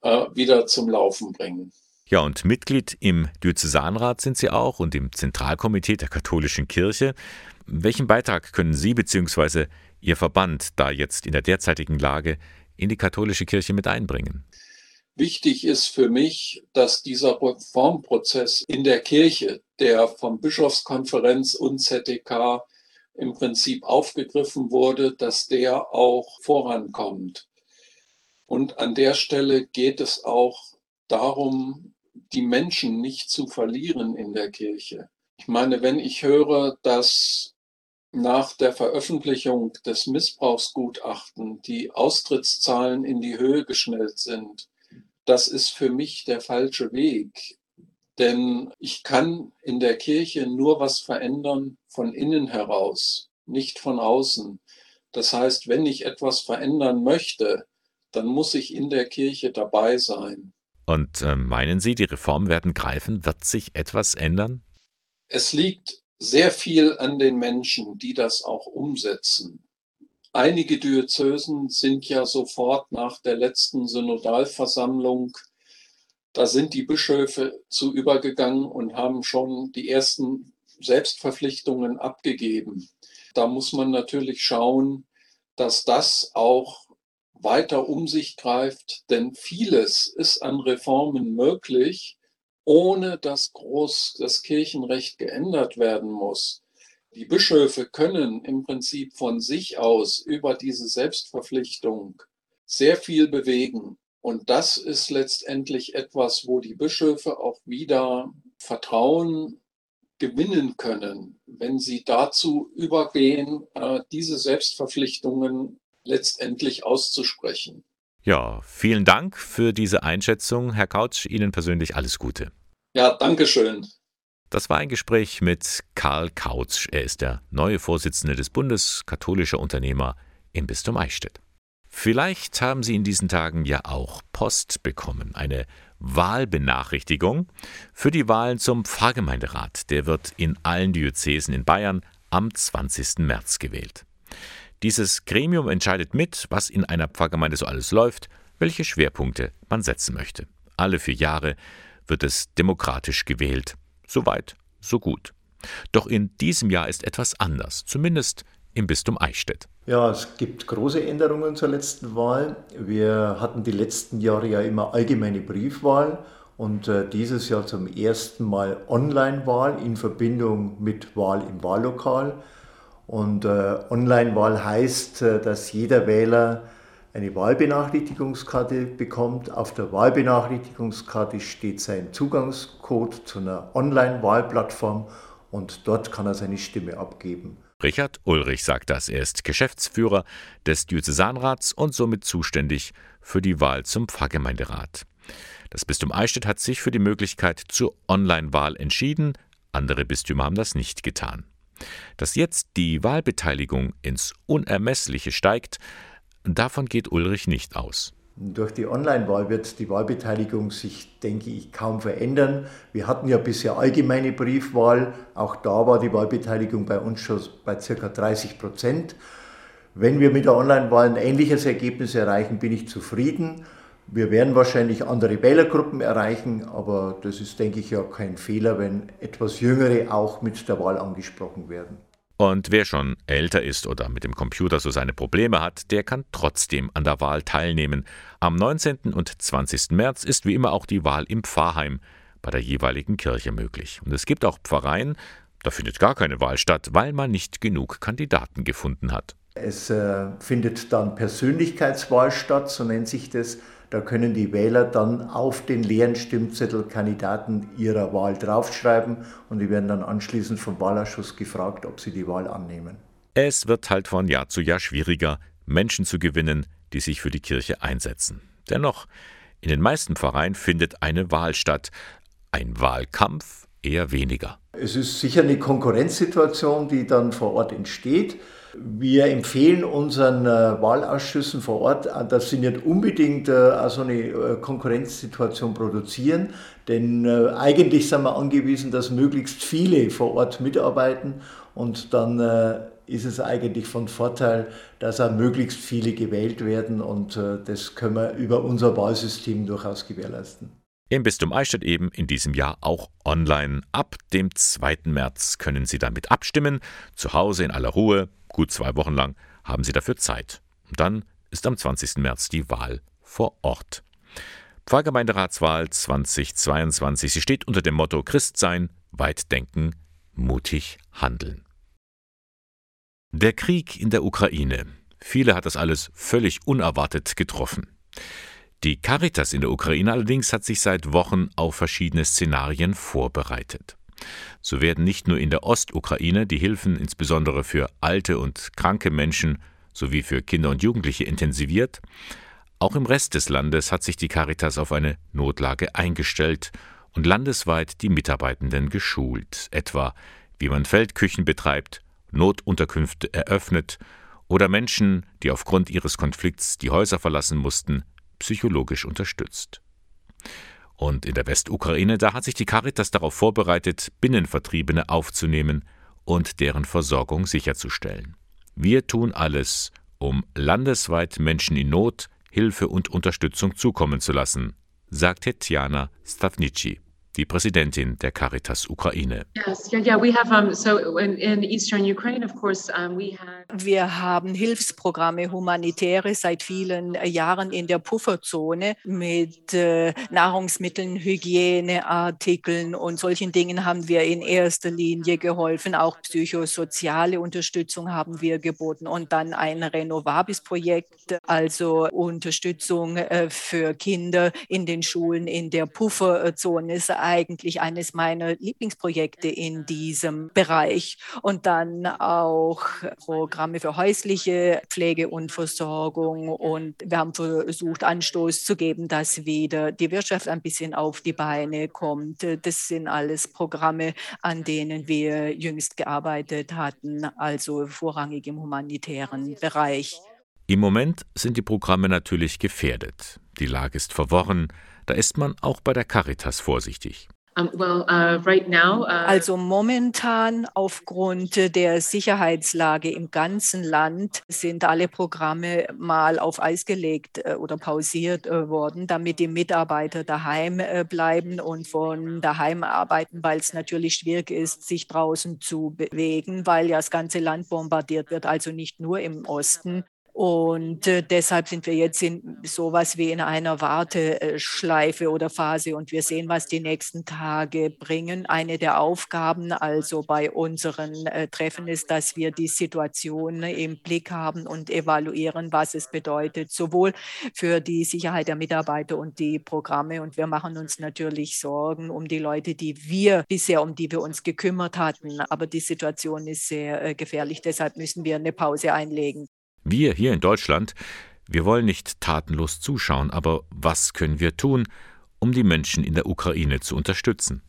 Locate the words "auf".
179.50-179.72, 255.30-255.64, 331.54-331.76, 344.78-344.92, 420.94-421.20, 446.38-446.62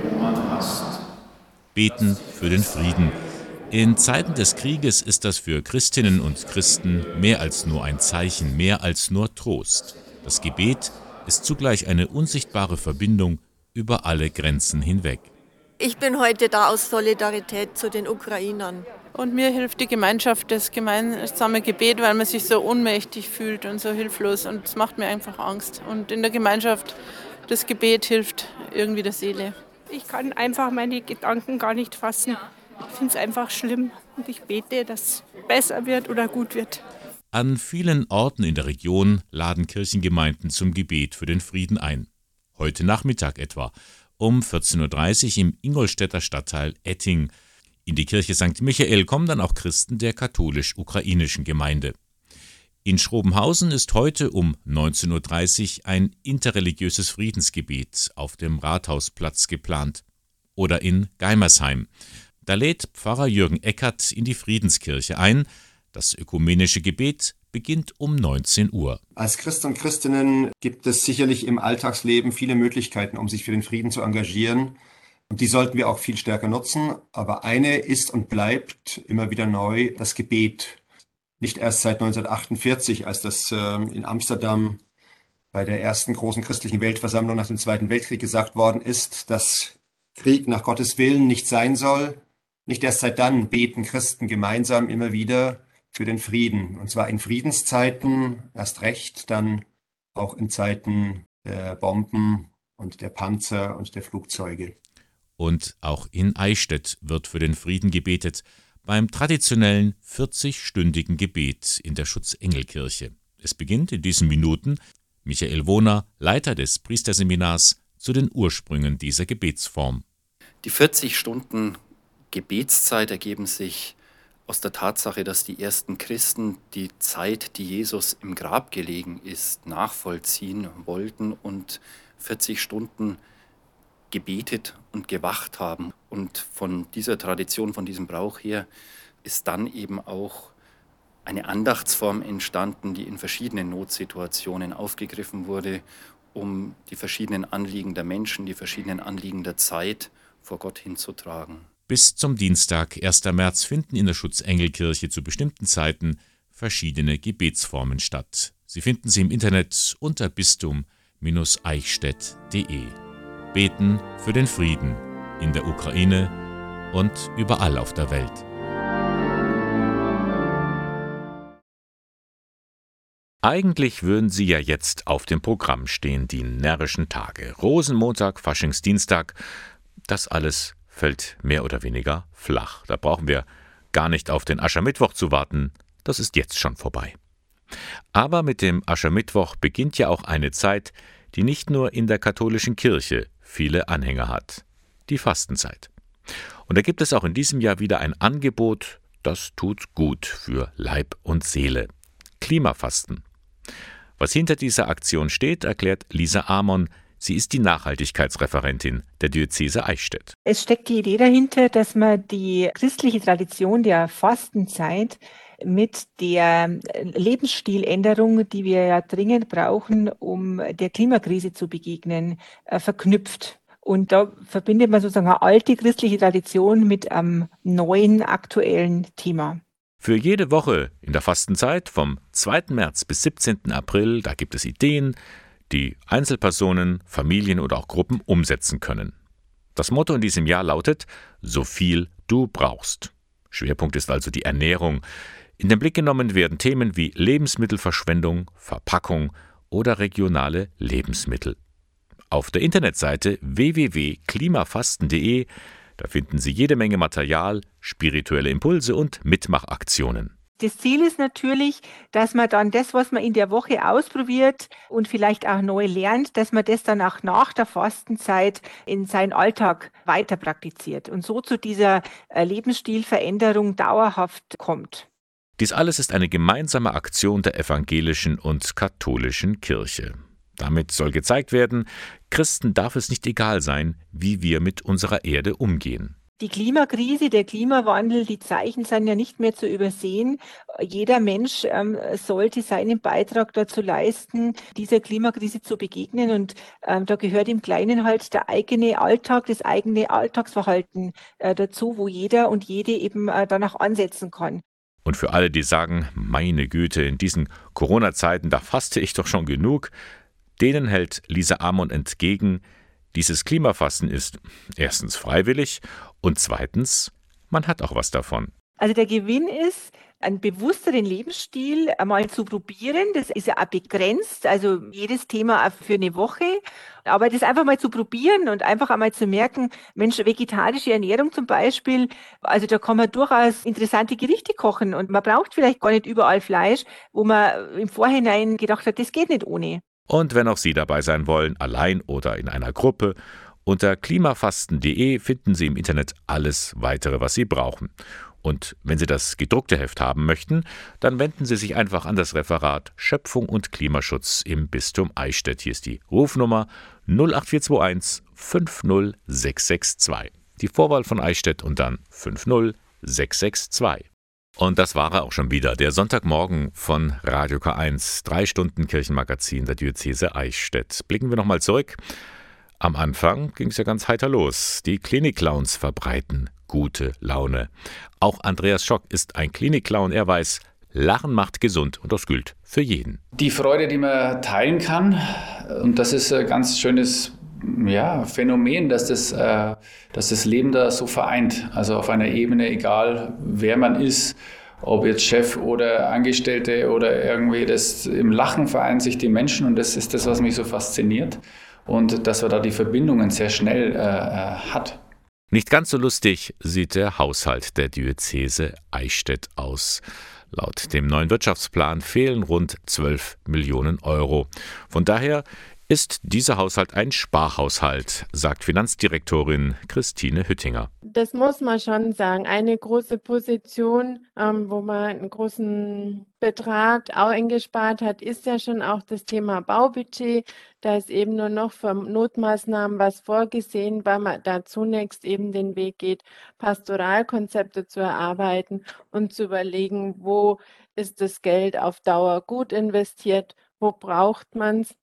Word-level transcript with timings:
wo 0.03 0.17
man 0.17 0.35
hasst. 0.51 0.99
Beten 1.73 2.17
für 2.33 2.49
den 2.49 2.63
Frieden 2.63 3.11
in 3.71 3.97
Zeiten 3.97 4.33
des 4.35 4.55
Krieges 4.55 5.01
ist 5.01 5.25
das 5.25 5.37
für 5.37 5.61
Christinnen 5.61 6.19
und 6.19 6.47
Christen 6.47 7.05
mehr 7.19 7.39
als 7.41 7.65
nur 7.65 7.83
ein 7.83 7.99
Zeichen, 7.99 8.55
mehr 8.55 8.83
als 8.83 9.11
nur 9.11 9.33
Trost. 9.33 9.95
Das 10.23 10.41
Gebet 10.41 10.91
ist 11.27 11.45
zugleich 11.45 11.87
eine 11.87 12.07
unsichtbare 12.07 12.77
Verbindung 12.77 13.39
über 13.73 14.05
alle 14.05 14.29
Grenzen 14.29 14.81
hinweg. 14.81 15.19
Ich 15.77 15.97
bin 15.97 16.19
heute 16.19 16.47
da 16.47 16.69
aus 16.69 16.89
Solidarität 16.89 17.77
zu 17.77 17.89
den 17.89 18.07
Ukrainern. 18.07 18.85
Und 19.11 19.33
mir 19.33 19.49
hilft 19.49 19.79
die 19.79 19.87
Gemeinschaft, 19.87 20.51
das 20.51 20.71
gemeinsame 20.71 21.61
Gebet, 21.61 22.01
weil 22.01 22.13
man 22.13 22.25
sich 22.25 22.45
so 22.45 22.61
ohnmächtig 22.61 23.29
fühlt 23.29 23.65
und 23.65 23.79
so 23.79 23.91
hilflos. 23.91 24.45
Und 24.45 24.65
es 24.65 24.75
macht 24.75 24.97
mir 24.97 25.07
einfach 25.07 25.39
Angst. 25.39 25.81
Und 25.89 26.11
in 26.11 26.21
der 26.21 26.31
Gemeinschaft, 26.31 26.95
das 27.47 27.65
Gebet 27.65 28.05
hilft 28.05 28.47
irgendwie 28.73 29.03
der 29.03 29.13
Seele. 29.13 29.53
Ich 29.89 30.07
kann 30.07 30.33
einfach 30.33 30.71
meine 30.71 31.01
Gedanken 31.01 31.59
gar 31.59 31.73
nicht 31.73 31.95
fassen. 31.95 32.37
Ich 32.79 32.97
finde 32.97 33.13
es 33.13 33.15
einfach 33.15 33.49
schlimm 33.49 33.91
und 34.17 34.27
ich 34.29 34.41
bete, 34.41 34.85
dass 34.85 35.01
es 35.01 35.23
besser 35.47 35.85
wird 35.85 36.09
oder 36.09 36.27
gut 36.27 36.55
wird. 36.55 36.83
An 37.31 37.57
vielen 37.57 38.05
Orten 38.09 38.43
in 38.43 38.55
der 38.55 38.65
Region 38.65 39.21
laden 39.31 39.67
Kirchengemeinden 39.67 40.49
zum 40.49 40.73
Gebet 40.73 41.15
für 41.15 41.25
den 41.25 41.41
Frieden 41.41 41.77
ein. 41.77 42.07
Heute 42.57 42.85
Nachmittag 42.85 43.39
etwa 43.39 43.71
um 44.17 44.39
14.30 44.39 45.25
Uhr 45.25 45.41
im 45.41 45.57
Ingolstädter 45.61 46.21
Stadtteil 46.21 46.73
Etting. 46.83 47.29
In 47.83 47.95
die 47.95 48.05
Kirche 48.05 48.33
St. 48.33 48.61
Michael 48.61 49.05
kommen 49.05 49.25
dann 49.25 49.41
auch 49.41 49.53
Christen 49.53 49.97
der 49.97 50.13
katholisch-ukrainischen 50.13 51.43
Gemeinde. 51.43 51.93
In 52.83 52.97
Schrobenhausen 52.97 53.71
ist 53.71 53.93
heute 53.93 54.31
um 54.31 54.55
19.30 54.67 55.79
Uhr 55.79 55.85
ein 55.87 56.15
interreligiöses 56.23 57.09
Friedensgebet 57.09 58.11
auf 58.15 58.37
dem 58.37 58.59
Rathausplatz 58.59 59.47
geplant. 59.47 60.03
Oder 60.53 60.81
in 60.81 61.09
Geimersheim. 61.17 61.87
Da 62.45 62.53
lädt 62.53 62.89
Pfarrer 62.93 63.25
Jürgen 63.25 63.61
Eckert 63.63 64.11
in 64.11 64.23
die 64.23 64.35
Friedenskirche 64.35 65.17
ein. 65.17 65.47
Das 65.91 66.13
ökumenische 66.13 66.79
Gebet 66.81 67.35
beginnt 67.51 67.99
um 67.99 68.15
19 68.15 68.71
Uhr. 68.71 68.99
Als 69.15 69.37
Christen 69.37 69.67
und 69.67 69.77
Christinnen 69.79 70.51
gibt 70.59 70.85
es 70.85 71.05
sicherlich 71.05 71.47
im 71.47 71.57
Alltagsleben 71.57 72.31
viele 72.31 72.53
Möglichkeiten, 72.53 73.17
um 73.17 73.29
sich 73.29 73.45
für 73.45 73.51
den 73.51 73.63
Frieden 73.63 73.89
zu 73.89 74.01
engagieren. 74.01 74.77
Und 75.29 75.41
die 75.41 75.47
sollten 75.47 75.75
wir 75.75 75.89
auch 75.89 75.97
viel 75.97 76.17
stärker 76.17 76.47
nutzen. 76.47 76.95
Aber 77.13 77.43
eine 77.45 77.77
ist 77.77 78.13
und 78.13 78.29
bleibt 78.29 79.01
immer 79.07 79.31
wieder 79.31 79.47
neu 79.47 79.91
das 79.97 80.13
Gebet. 80.13 80.77
Nicht 81.39 81.57
erst 81.57 81.81
seit 81.81 81.95
1948, 82.01 83.07
als 83.07 83.21
das 83.21 83.51
äh, 83.51 83.55
in 83.55 84.05
Amsterdam 84.05 84.77
bei 85.51 85.65
der 85.65 85.81
ersten 85.81 86.13
großen 86.13 86.43
christlichen 86.43 86.79
Weltversammlung 86.79 87.35
nach 87.37 87.47
dem 87.47 87.57
Zweiten 87.57 87.89
Weltkrieg 87.89 88.19
gesagt 88.19 88.55
worden 88.55 88.81
ist, 88.81 89.31
dass 89.31 89.79
Krieg 90.13 90.47
nach 90.47 90.63
Gottes 90.63 90.97
Willen 90.97 91.25
nicht 91.25 91.47
sein 91.47 91.75
soll, 91.75 92.21
nicht 92.65 92.83
erst 92.83 93.01
seit 93.01 93.19
dann 93.19 93.49
beten 93.49 93.83
Christen 93.83 94.27
gemeinsam 94.27 94.89
immer 94.89 95.11
wieder 95.11 95.65
für 95.91 96.05
den 96.05 96.19
Frieden. 96.19 96.77
Und 96.77 96.89
zwar 96.89 97.09
in 97.09 97.19
Friedenszeiten 97.19 98.43
erst 98.53 98.81
recht, 98.81 99.29
dann 99.29 99.65
auch 100.13 100.35
in 100.35 100.49
Zeiten 100.49 101.25
der 101.43 101.75
Bomben 101.75 102.49
und 102.75 103.01
der 103.01 103.09
Panzer 103.09 103.77
und 103.77 103.95
der 103.95 104.01
Flugzeuge. 104.01 104.75
Und 105.37 105.75
auch 105.81 106.07
in 106.11 106.35
Eichstätt 106.35 106.97
wird 107.01 107.27
für 107.27 107.39
den 107.39 107.55
Frieden 107.55 107.91
gebetet, 107.91 108.43
beim 108.83 109.09
traditionellen 109.09 109.95
40-stündigen 110.05 111.17
Gebet 111.17 111.79
in 111.83 111.95
der 111.95 112.05
Schutzengelkirche. 112.05 113.11
Es 113.41 113.53
beginnt 113.53 113.91
in 113.91 114.01
diesen 114.01 114.27
Minuten 114.27 114.79
Michael 115.23 115.65
Wohner, 115.65 116.07
Leiter 116.19 116.55
des 116.55 116.79
Priesterseminars, 116.79 117.81
zu 117.97 118.13
den 118.13 118.29
Ursprüngen 118.31 118.97
dieser 118.97 119.25
Gebetsform. 119.25 120.03
Die 120.63 120.69
40 120.69 121.17
Stunden 121.17 121.77
Gebetszeit 122.35 123.11
ergeben 123.11 123.45
sich 123.45 123.95
aus 124.45 124.59
der 124.59 124.73
Tatsache, 124.73 125.23
dass 125.23 125.45
die 125.45 125.63
ersten 125.63 125.97
Christen 125.97 126.57
die 126.73 126.89
Zeit, 126.99 127.57
die 127.57 127.63
Jesus 127.63 128.17
im 128.21 128.35
Grab 128.35 128.71
gelegen 128.71 129.21
ist, 129.23 129.65
nachvollziehen 129.65 130.67
wollten 130.83 131.31
und 131.31 131.79
40 132.17 132.61
Stunden 132.61 133.17
gebetet 134.11 134.77
und 134.91 135.07
gewacht 135.07 135.61
haben. 135.61 135.93
Und 136.09 136.37
von 136.37 136.91
dieser 136.91 137.17
Tradition, 137.17 137.73
von 137.73 137.85
diesem 137.85 138.05
Brauch 138.05 138.39
her, 138.39 138.67
ist 139.23 139.47
dann 139.47 139.65
eben 139.67 140.01
auch 140.01 140.51
eine 141.23 141.45
Andachtsform 141.45 142.21
entstanden, 142.21 142.93
die 142.93 143.03
in 143.03 143.17
verschiedenen 143.17 143.69
Notsituationen 143.69 144.73
aufgegriffen 144.73 145.47
wurde, 145.47 145.81
um 146.33 146.75
die 146.89 146.97
verschiedenen 146.97 147.45
Anliegen 147.45 147.93
der 147.93 148.03
Menschen, 148.03 148.45
die 148.45 148.55
verschiedenen 148.55 148.99
Anliegen 148.99 149.45
der 149.45 149.55
Zeit 149.55 150.11
vor 150.41 150.59
Gott 150.59 150.77
hinzutragen. 150.77 151.61
Bis 151.87 152.15
zum 152.15 152.35
Dienstag, 152.35 152.97
1. 153.03 153.25
März, 153.25 153.63
finden 153.63 153.95
in 153.95 154.07
der 154.07 154.15
Schutzengelkirche 154.15 155.09
zu 155.09 155.23
bestimmten 155.23 155.67
Zeiten 155.67 156.17
verschiedene 156.49 157.19
Gebetsformen 157.19 157.99
statt. 157.99 158.55
Sie 158.65 158.81
finden 158.81 159.07
sie 159.07 159.21
im 159.21 159.29
Internet 159.29 159.95
unter 159.99 160.27
bistum-eichstätt.de. 160.27 162.87
Beten 163.53 163.99
für 164.17 164.33
den 164.33 164.47
Frieden 164.47 164.95
in 165.39 165.53
der 165.53 165.67
Ukraine 165.67 166.91
und 166.91 167.11
überall 167.37 167.77
auf 167.77 167.93
der 167.93 168.09
Welt. 168.09 168.33
Eigentlich 173.41 174.01
würden 174.01 174.31
sie 174.31 174.45
ja 174.45 174.57
jetzt 174.57 175.05
auf 175.05 175.27
dem 175.27 175.39
Programm 175.39 175.85
stehen, 175.85 176.27
die 176.27 176.41
närrischen 176.41 177.09
Tage. 177.09 177.53
Rosenmontag, 177.57 178.39
Faschingsdienstag, 178.39 179.35
das 180.07 180.27
alles 180.27 180.73
fällt 180.95 181.37
mehr 181.43 181.63
oder 181.65 181.83
weniger 181.83 182.25
flach. 182.31 182.85
Da 182.87 182.95
brauchen 182.95 183.27
wir 183.27 183.45
gar 183.91 184.09
nicht 184.09 184.29
auf 184.29 184.45
den 184.45 184.59
Aschermittwoch 184.59 185.13
zu 185.13 185.31
warten, 185.31 185.71
das 186.03 186.19
ist 186.19 186.35
jetzt 186.35 186.57
schon 186.57 186.77
vorbei. 186.77 187.13
Aber 188.13 188.43
mit 188.43 188.61
dem 188.61 188.81
Aschermittwoch 188.85 189.55
beginnt 189.55 189.97
ja 189.97 190.07
auch 190.07 190.23
eine 190.23 190.51
Zeit, 190.51 190.93
die 191.35 191.43
nicht 191.43 191.69
nur 191.69 191.93
in 191.93 192.07
der 192.07 192.19
katholischen 192.19 192.75
Kirche 192.75 193.27
viele 193.41 193.89
Anhänger 193.89 194.29
hat, 194.29 194.63
die 195.09 195.17
Fastenzeit. 195.17 195.89
Und 196.67 196.77
da 196.77 196.81
gibt 196.81 197.01
es 197.01 197.11
auch 197.11 197.23
in 197.23 197.33
diesem 197.33 197.59
Jahr 197.59 197.79
wieder 197.79 197.99
ein 197.99 198.19
Angebot, 198.21 198.99
das 199.21 199.51
tut 199.55 199.93
gut 199.95 200.25
für 200.25 200.71
Leib 200.77 201.15
und 201.23 201.43
Seele. 201.43 201.87
Klimafasten. 202.39 203.23
Was 204.17 204.31
hinter 204.31 204.55
dieser 204.55 204.87
Aktion 204.87 205.29
steht, 205.29 205.63
erklärt 205.63 206.05
Lisa 206.11 206.45
Amon. 206.47 206.89
Sie 207.25 207.33
ist 207.33 207.53
die 207.53 207.59
Nachhaltigkeitsreferentin 207.59 209.01
der 209.19 209.29
Diözese 209.29 209.83
Eichstätt. 209.83 210.35
Es 210.43 210.61
steckt 210.61 210.89
die 210.89 210.99
Idee 210.99 211.17
dahinter, 211.17 211.69
dass 211.69 211.95
man 211.95 212.27
die 212.27 212.69
christliche 212.75 213.19
Tradition 213.19 213.81
der 213.81 214.07
Fastenzeit 214.07 215.17
mit 215.63 216.03
der 216.19 216.79
Lebensstiländerung, 217.01 218.47
die 218.47 218.63
wir 218.63 218.85
ja 218.85 219.01
dringend 219.01 219.49
brauchen, 219.49 220.09
um 220.19 220.57
der 220.57 220.91
Klimakrise 220.91 221.51
zu 221.51 221.67
begegnen, 221.67 222.39
äh, 222.65 222.77
verknüpft. 222.77 223.59
Und 223.81 224.11
da 224.11 224.31
verbindet 224.47 224.91
man 224.91 225.01
sozusagen 225.01 225.25
eine 225.25 225.41
alte 225.41 225.75
christliche 225.75 226.19
Tradition 226.19 226.87
mit 226.87 227.11
einem 227.11 227.47
neuen 227.63 228.21
aktuellen 228.21 229.07
Thema. 229.15 229.59
Für 229.97 230.15
jede 230.15 230.51
Woche 230.51 230.91
in 231.01 231.13
der 231.13 231.23
Fastenzeit 231.23 231.89
vom 231.89 232.19
2. 232.33 232.65
März 232.69 233.03
bis 233.03 233.23
17. 233.23 233.71
April, 233.71 234.21
da 234.21 234.35
gibt 234.35 234.53
es 234.53 234.63
Ideen, 234.63 235.15
die 235.71 235.97
Einzelpersonen, 236.07 237.01
Familien 237.05 237.59
oder 237.59 237.77
auch 237.77 237.87
Gruppen 237.87 238.21
umsetzen 238.25 238.79
können. 238.79 239.13
Das 239.73 239.91
Motto 239.91 240.13
in 240.13 240.21
diesem 240.21 240.45
Jahr 240.45 240.63
lautet 240.63 241.05
So 241.41 241.63
viel 241.63 242.09
du 242.27 242.47
brauchst. 242.47 243.13
Schwerpunkt 243.49 243.95
ist 243.95 244.09
also 244.09 244.31
die 244.31 244.43
Ernährung. 244.43 245.01
In 245.57 245.69
den 245.69 245.79
Blick 245.79 245.95
genommen 245.95 246.35
werden 246.35 246.57
Themen 246.57 246.97
wie 246.97 247.11
Lebensmittelverschwendung, 247.15 248.51
Verpackung 248.55 249.31
oder 249.69 249.99
regionale 249.99 250.69
Lebensmittel. 250.77 251.57
Auf 252.29 252.51
der 252.51 252.61
Internetseite 252.61 253.39
www.klimafasten.de 253.41 255.47
da 255.97 256.07
finden 256.07 256.39
Sie 256.39 256.51
jede 256.51 256.75
Menge 256.75 256.97
Material, 256.97 257.61
spirituelle 257.79 258.49
Impulse 258.49 258.95
und 258.95 259.23
Mitmachaktionen. 259.23 260.37
Das 260.59 260.77
Ziel 260.77 261.01
ist 261.01 261.19
natürlich, 261.19 261.81
dass 262.11 262.33
man 262.33 262.47
dann 262.47 262.71
das, 262.71 262.93
was 262.93 263.11
man 263.11 263.21
in 263.21 263.33
der 263.33 263.49
Woche 263.49 263.85
ausprobiert 263.85 264.69
und 264.87 265.07
vielleicht 265.07 265.45
auch 265.45 265.61
neu 265.61 265.85
lernt, 265.85 266.37
dass 266.37 266.53
man 266.53 266.63
das 266.63 266.83
dann 266.83 267.01
auch 267.01 267.23
nach 267.23 267.51
der 267.51 267.65
Fastenzeit 267.65 268.61
in 268.85 269.05
seinen 269.05 269.33
Alltag 269.33 269.91
weiter 270.05 270.37
praktiziert 270.37 271.09
und 271.09 271.25
so 271.25 271.41
zu 271.41 271.57
dieser 271.57 272.03
äh, 272.29 272.45
Lebensstilveränderung 272.45 273.75
dauerhaft 273.75 274.57
kommt. 274.57 275.09
Dies 275.59 275.73
alles 275.73 275.99
ist 275.99 276.13
eine 276.13 276.29
gemeinsame 276.29 276.93
Aktion 276.93 277.41
der 277.41 277.59
evangelischen 277.59 278.39
und 278.39 278.77
katholischen 278.77 279.59
Kirche. 279.59 280.13
Damit 280.55 280.91
soll 280.91 281.11
gezeigt 281.11 281.51
werden, 281.51 281.85
Christen 282.29 282.73
darf 282.73 282.95
es 282.95 283.09
nicht 283.09 283.27
egal 283.27 283.61
sein, 283.61 284.01
wie 284.11 284.41
wir 284.41 284.61
mit 284.61 284.81
unserer 284.83 285.25
Erde 285.25 285.57
umgehen. 285.57 286.15
Die 286.41 286.49
Klimakrise, 286.49 287.29
der 287.29 287.45
Klimawandel, 287.45 288.25
die 288.25 288.39
Zeichen 288.39 288.83
sind 288.83 289.07
ja 289.07 289.15
nicht 289.15 289.39
mehr 289.39 289.55
zu 289.55 289.67
übersehen. 289.67 290.37
Jeder 290.81 291.21
Mensch 291.21 291.65
ähm, 291.65 291.97
sollte 292.15 292.61
seinen 292.61 292.99
Beitrag 292.99 293.53
dazu 293.53 293.81
leisten, 293.81 294.53
dieser 294.75 294.99
Klimakrise 294.99 295.61
zu 295.61 295.77
begegnen. 295.77 296.31
Und 296.31 296.53
ähm, 296.85 297.05
da 297.05 297.15
gehört 297.15 297.47
im 297.47 297.61
Kleinen 297.61 298.03
halt 298.03 298.33
der 298.33 298.49
eigene 298.49 298.99
Alltag, 298.99 299.45
das 299.45 299.61
eigene 299.61 300.09
Alltagsverhalten 300.09 301.13
äh, 301.37 301.55
dazu, 301.55 301.95
wo 301.97 302.09
jeder 302.09 302.49
und 302.49 302.65
jede 302.65 302.91
eben 302.91 303.29
äh, 303.29 303.47
danach 303.47 303.75
ansetzen 303.75 304.29
kann. 304.29 304.61
Und 305.05 305.15
für 305.15 305.31
alle, 305.31 305.49
die 305.49 305.63
sagen, 305.63 306.09
meine 306.15 306.67
Güte, 306.67 307.03
in 307.03 307.17
diesen 307.17 307.47
Corona-Zeiten, 307.73 308.49
da 308.49 308.59
faste 308.59 308.99
ich 308.99 309.13
doch 309.13 309.27
schon 309.27 309.45
genug, 309.45 309.91
Denen 310.61 310.87
hält 310.87 311.21
Lisa 311.27 311.57
Amon 311.59 311.89
entgegen, 311.89 312.61
dieses 313.15 313.45
Klimafasten 313.45 314.09
ist 314.09 314.39
erstens 314.75 315.15
freiwillig 315.15 315.81
und 316.25 316.39
zweitens, 316.39 317.11
man 317.51 317.67
hat 317.67 317.83
auch 317.83 317.93
was 317.93 318.09
davon. 318.09 318.47
Also 318.77 318.95
der 318.95 319.05
Gewinn 319.05 319.47
ist, 319.47 319.91
einen 320.19 320.39
bewussteren 320.39 321.05
Lebensstil 321.05 321.91
einmal 321.99 322.27
zu 322.27 322.45
probieren. 322.45 323.05
Das 323.13 323.29
ist 323.29 323.45
ja 323.45 323.57
auch 323.57 323.65
begrenzt, 323.65 324.47
also 324.47 324.81
jedes 324.91 325.27
Thema 325.27 325.69
für 325.69 325.93
eine 325.93 326.15
Woche. 326.15 326.45
Aber 327.03 327.29
das 327.29 327.43
einfach 327.43 327.63
mal 327.63 327.77
zu 327.77 327.91
probieren 327.91 328.49
und 328.49 328.63
einfach 328.63 328.89
einmal 328.89 329.11
zu 329.11 329.27
merken, 329.27 329.69
Mensch, 329.93 330.17
vegetarische 330.17 330.93
Ernährung 330.93 331.31
zum 331.31 331.45
Beispiel, 331.45 332.07
also 332.41 332.65
da 332.65 332.79
kann 332.79 332.97
man 332.97 333.11
durchaus 333.11 333.63
interessante 333.63 334.15
Gerichte 334.15 334.53
kochen 334.55 334.95
und 334.95 335.11
man 335.11 335.21
braucht 335.21 335.53
vielleicht 335.53 335.79
gar 335.79 335.91
nicht 335.91 336.07
überall 336.07 336.41
Fleisch, 336.41 336.85
wo 337.13 337.23
man 337.23 337.77
im 337.77 337.87
Vorhinein 337.87 338.57
gedacht 338.57 338.87
hat, 338.87 338.97
das 338.97 339.11
geht 339.11 339.29
nicht 339.29 339.45
ohne. 339.45 339.81
Und 340.07 340.35
wenn 340.35 340.47
auch 340.47 340.57
Sie 340.57 340.73
dabei 340.73 341.01
sein 341.01 341.25
wollen, 341.27 341.55
allein 341.59 342.01
oder 342.05 342.37
in 342.37 342.47
einer 342.47 342.71
Gruppe, 342.71 343.15
unter 343.65 343.95
klimafasten.de 343.95 345.19
finden 345.19 345.55
Sie 345.55 345.65
im 345.65 345.75
Internet 345.75 346.13
alles 346.27 346.73
weitere, 346.77 347.19
was 347.19 347.33
Sie 347.33 347.45
brauchen. 347.45 347.89
Und 348.43 348.77
wenn 348.83 348.99
Sie 348.99 349.07
das 349.07 349.37
gedruckte 349.37 349.75
Heft 349.75 349.99
haben 349.99 350.27
möchten, 350.27 350.65
dann 350.99 351.17
wenden 351.17 351.45
Sie 351.45 351.55
sich 351.55 351.75
einfach 351.75 352.05
an 352.05 352.15
das 352.15 352.35
Referat 352.35 352.93
Schöpfung 352.95 353.49
und 353.49 353.71
Klimaschutz 353.71 354.43
im 354.45 354.67
Bistum 354.67 355.11
Eichstätt. 355.15 355.61
Hier 355.61 355.71
ist 355.71 355.87
die 355.87 355.99
Rufnummer 356.11 356.67
08421 357.07 358.23
50662. 358.35 360.31
Die 360.61 360.67
Vorwahl 360.67 361.03
von 361.03 361.19
Eichstätt 361.19 361.63
und 361.63 361.79
dann 361.79 361.97
50662. 362.11 364.11
Und 364.57 364.77
das 364.77 364.93
war 364.93 365.11
er 365.11 365.23
auch 365.23 365.31
schon 365.31 365.49
wieder, 365.49 365.75
der 365.75 365.91
Sonntagmorgen 365.91 366.69
von 366.73 367.15
Radio 367.23 367.57
K1, 367.57 368.23
drei 368.23 368.45
Stunden 368.45 368.85
Kirchenmagazin 368.85 369.65
der 369.65 369.73
Diözese 369.73 370.35
Eichstätt. 370.35 371.01
Blicken 371.07 371.29
wir 371.29 371.35
nochmal 371.35 371.61
zurück. 371.61 371.97
Am 372.85 372.95
Anfang 372.95 373.51
ging 373.55 373.69
es 373.69 373.77
ja 373.77 373.83
ganz 373.83 374.07
heiter 374.07 374.29
los. 374.29 374.83
Die 374.85 374.99
Klinikclowns 374.99 375.75
verbreiten 375.75 376.51
gute 376.67 377.13
Laune. 377.19 377.69
Auch 378.19 378.41
Andreas 378.43 378.85
Schock 378.85 379.01
ist 379.09 379.35
ein 379.37 379.51
Klinikclown. 379.51 380.11
Er 380.11 380.27
weiß, 380.27 380.59
Lachen 380.91 381.33
macht 381.33 381.59
gesund 381.61 381.99
und 382.03 382.11
das 382.11 382.27
gilt 382.27 382.55
für 382.61 382.81
jeden. 382.81 383.17
Die 383.31 383.49
Freude, 383.49 383.87
die 383.87 383.97
man 383.97 384.39
teilen 384.43 384.77
kann, 384.77 385.19
und 385.81 385.97
das 385.97 386.13
ist 386.13 386.31
ein 386.31 386.45
ganz 386.45 386.77
schönes 386.77 387.31
ja, 387.87 388.23
Phänomen, 388.23 388.87
dass 388.87 389.07
das, 389.07 389.31
äh, 389.31 389.75
dass 390.13 390.29
das 390.29 390.45
Leben 390.45 390.71
da 390.71 390.91
so 390.91 391.07
vereint. 391.07 391.67
Also 391.73 391.97
auf 391.97 392.11
einer 392.11 392.27
Ebene, 392.27 392.69
egal 392.69 393.33
wer 393.39 393.77
man 393.77 393.99
ist, 393.99 394.37
ob 394.83 395.07
jetzt 395.07 395.23
Chef 395.23 395.57
oder 395.57 396.09
Angestellte 396.11 396.91
oder 396.91 397.25
irgendwie, 397.25 397.65
das 397.65 398.05
im 398.05 398.31
Lachen 398.31 398.67
vereinen 398.67 398.99
sich 398.99 399.17
die 399.17 399.29
Menschen 399.29 399.65
und 399.65 399.75
das 399.75 399.97
ist 399.97 400.13
das, 400.13 400.27
was 400.27 400.39
mich 400.39 400.53
so 400.53 400.63
fasziniert. 400.63 401.39
Und 401.85 402.25
dass 402.27 402.41
man 402.41 402.51
da 402.51 402.59
die 402.59 402.71
Verbindungen 402.71 403.29
sehr 403.29 403.49
schnell 403.49 403.91
äh, 403.91 403.97
äh 403.97 404.55
hat. 404.73 404.99
Nicht 405.51 405.69
ganz 405.69 405.91
so 405.91 405.97
lustig 405.97 406.55
sieht 406.59 406.95
der 406.95 407.19
Haushalt 407.19 407.77
der 407.77 407.89
Diözese 407.89 408.73
Eichstätt 408.91 409.47
aus. 409.55 410.01
Laut 410.51 410.93
dem 410.93 411.07
neuen 411.07 411.29
Wirtschaftsplan 411.29 412.01
fehlen 412.01 412.43
rund 412.43 412.75
12 412.85 413.37
Millionen 413.47 413.99
Euro. 414.01 414.47
Von 414.89 415.05
daher 415.05 415.43
ist 415.87 416.19
dieser 416.23 416.57
Haushalt 416.57 416.95
ein 416.95 417.11
Sparhaushalt, 417.11 418.25
sagt 418.31 418.63
Finanzdirektorin 418.63 419.75
Christine 419.87 420.47
Hüttinger. 420.47 420.89
Das 421.01 421.33
muss 421.33 421.61
man 421.61 421.79
schon 421.79 422.13
sagen. 422.13 422.47
Eine 422.47 422.75
große 422.75 423.19
Position, 423.19 424.25
ähm, 424.35 424.69
wo 424.71 424.81
man 424.81 425.05
einen 425.05 425.29
großen 425.29 426.25
Betrag 426.39 427.11
auch 427.15 427.27
eingespart 427.27 428.01
hat, 428.01 428.23
ist 428.23 428.47
ja 428.47 428.57
schon 428.57 428.81
auch 428.81 429.03
das 429.03 429.25
Thema 429.25 429.61
Baubudget. 429.61 430.51
Da 430.81 430.97
ist 430.97 431.11
eben 431.11 431.35
nur 431.35 431.49
noch 431.49 431.71
für 431.71 431.93
Notmaßnahmen 431.93 432.97
was 432.97 433.19
vorgesehen, 433.19 434.05
weil 434.05 434.19
man 434.19 434.41
da 434.41 434.65
zunächst 434.65 435.23
eben 435.23 435.51
den 435.51 435.75
Weg 435.75 435.99
geht, 435.99 436.23
Pastoralkonzepte 436.57 437.85
zu 437.87 437.99
erarbeiten 437.99 438.83
und 439.11 439.33
zu 439.33 439.43
überlegen, 439.43 440.15
wo 440.17 440.59
ist 440.95 441.21
das 441.21 441.43
Geld 441.43 441.77
auf 441.77 441.99
Dauer 441.99 442.41
gut 442.41 442.73
investiert, 442.73 443.55
wo 443.79 443.91
braucht 443.91 444.55
man 444.55 444.81
es 444.81 444.95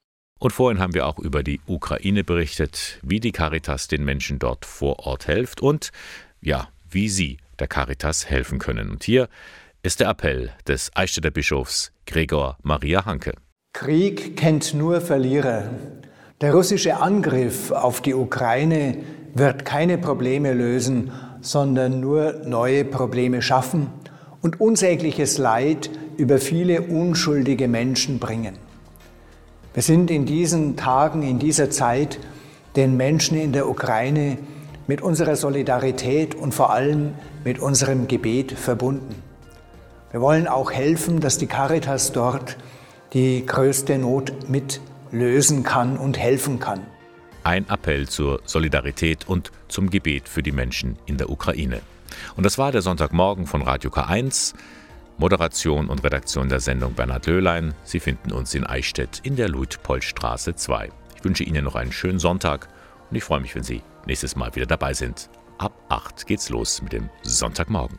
und 0.43 0.53
vorhin 0.53 0.81
haben 0.81 0.93
wir 0.93 1.07
auch 1.07 1.21
über 1.21 1.45
die 1.45 1.61
Ukraine 1.67 2.25
berichtet, 2.25 2.99
wie 3.03 3.21
die 3.21 3.31
Caritas 3.31 3.87
den 3.87 4.05
Menschen 4.05 4.41
dort 4.41 4.65
vor 4.67 5.07
Ort 5.07 5.27
hilft 5.27 5.61
und 5.61 5.91
ja, 6.41 6.69
wie 6.91 7.09
Sie 7.09 7.37
der 7.61 7.69
Caritas 7.69 8.29
helfen 8.29 8.59
können. 8.59 8.91
Und 8.91 9.05
hier 9.05 9.29
ist 9.85 10.01
der 10.01 10.09
Appell 10.09 10.51
des 10.67 10.91
Eichstätter 10.97 11.31
Bischofs 11.31 11.93
Gregor 12.07 12.59
Maria 12.63 13.05
Hanke. 13.07 13.35
Krieg 13.73 14.37
kennt 14.37 14.75
nur 14.75 15.01
Verlierer. 15.01 15.71
Der 16.41 16.53
russische 16.53 16.97
Angriff 16.97 17.71
auf 17.71 18.03
die 18.03 18.15
Ukraine 18.15 18.99
wird 19.35 19.65
keine 19.65 19.97
Probleme 19.97 20.55
lösen, 20.55 21.13
sondern 21.41 22.01
nur 22.01 22.43
neue 22.45 22.85
Probleme 22.85 23.43
schaffen 23.43 23.87
und 24.41 24.61
unsägliches 24.61 25.39
Leid 25.39 25.89
über 26.17 26.39
viele 26.39 26.83
unschuldige 26.83 27.69
Menschen 27.69 28.19
bringen. 28.19 28.72
Wir 29.75 29.83
sind 29.83 30.11
in 30.11 30.27
diesen 30.27 30.77
Tagen, 30.77 31.23
in 31.23 31.39
dieser 31.39 31.71
Zeit 31.71 32.19
den 32.77 32.99
Menschen 32.99 33.39
in 33.39 33.53
der 33.53 33.69
Ukraine 33.69 34.37
mit 34.87 35.01
unserer 35.01 35.35
Solidarität 35.35 36.35
und 36.35 36.53
vor 36.53 36.73
allem 36.73 37.15
mit 37.43 37.59
unserem 37.59 38.07
Gebet 38.07 38.53
verbunden. 38.53 39.15
Wir 40.11 40.21
wollen 40.21 40.47
auch 40.47 40.71
helfen, 40.73 41.21
dass 41.21 41.39
die 41.39 41.47
Caritas 41.47 42.13
dort 42.13 42.59
die 43.15 43.47
größte 43.47 43.97
Not 43.97 44.51
mit 44.51 44.83
lösen 45.11 45.63
kann 45.63 45.97
und 45.97 46.19
helfen 46.19 46.61
kann. 46.61 46.81
Ein 47.43 47.67
Appell 47.71 48.09
zur 48.09 48.41
Solidarität 48.45 49.27
und 49.27 49.53
zum 49.69 49.89
Gebet 49.89 50.29
für 50.29 50.43
die 50.43 50.53
Menschen 50.53 50.99
in 51.07 51.17
der 51.17 51.31
Ukraine. 51.31 51.81
Und 52.37 52.45
das 52.45 52.59
war 52.59 52.73
der 52.73 52.83
Sonntagmorgen 52.83 53.47
von 53.47 53.63
Radio 53.63 53.91
K1. 53.91 54.53
Moderation 55.23 55.89
und 55.89 56.03
Redaktion 56.03 56.49
der 56.49 56.59
Sendung 56.59 56.95
Bernhard 56.95 57.29
Löhlein. 57.29 57.75
Sie 57.85 58.01
finden 58.01 58.33
uns 58.33 58.57
in 58.57 58.67
Eichstätt 58.67 59.21
in 59.23 59.37
der 59.37 59.49
Luitpoldstraße 59.49 60.57
2. 60.57 60.91
Ich 61.15 61.25
wünsche 61.25 61.45
Ihnen 61.45 61.63
noch 61.63 61.77
einen 61.77 61.93
schönen 61.93 62.19
Sonntag 62.19 62.67
und 63.09 63.17
ich 63.17 63.23
freue 63.23 63.39
mich, 63.39 63.55
wenn 63.55 63.63
Sie 63.63 63.83
nächstes 64.05 64.35
Mal 64.35 64.53
wieder 64.57 64.67
dabei 64.67 64.95
sind. 64.95 65.31
Ab 65.59 65.75
8 65.91 66.27
geht's 66.27 66.49
los 66.49 66.83
mit 66.83 66.93
dem 66.93 67.09
Sonntagmorgen. 67.23 67.99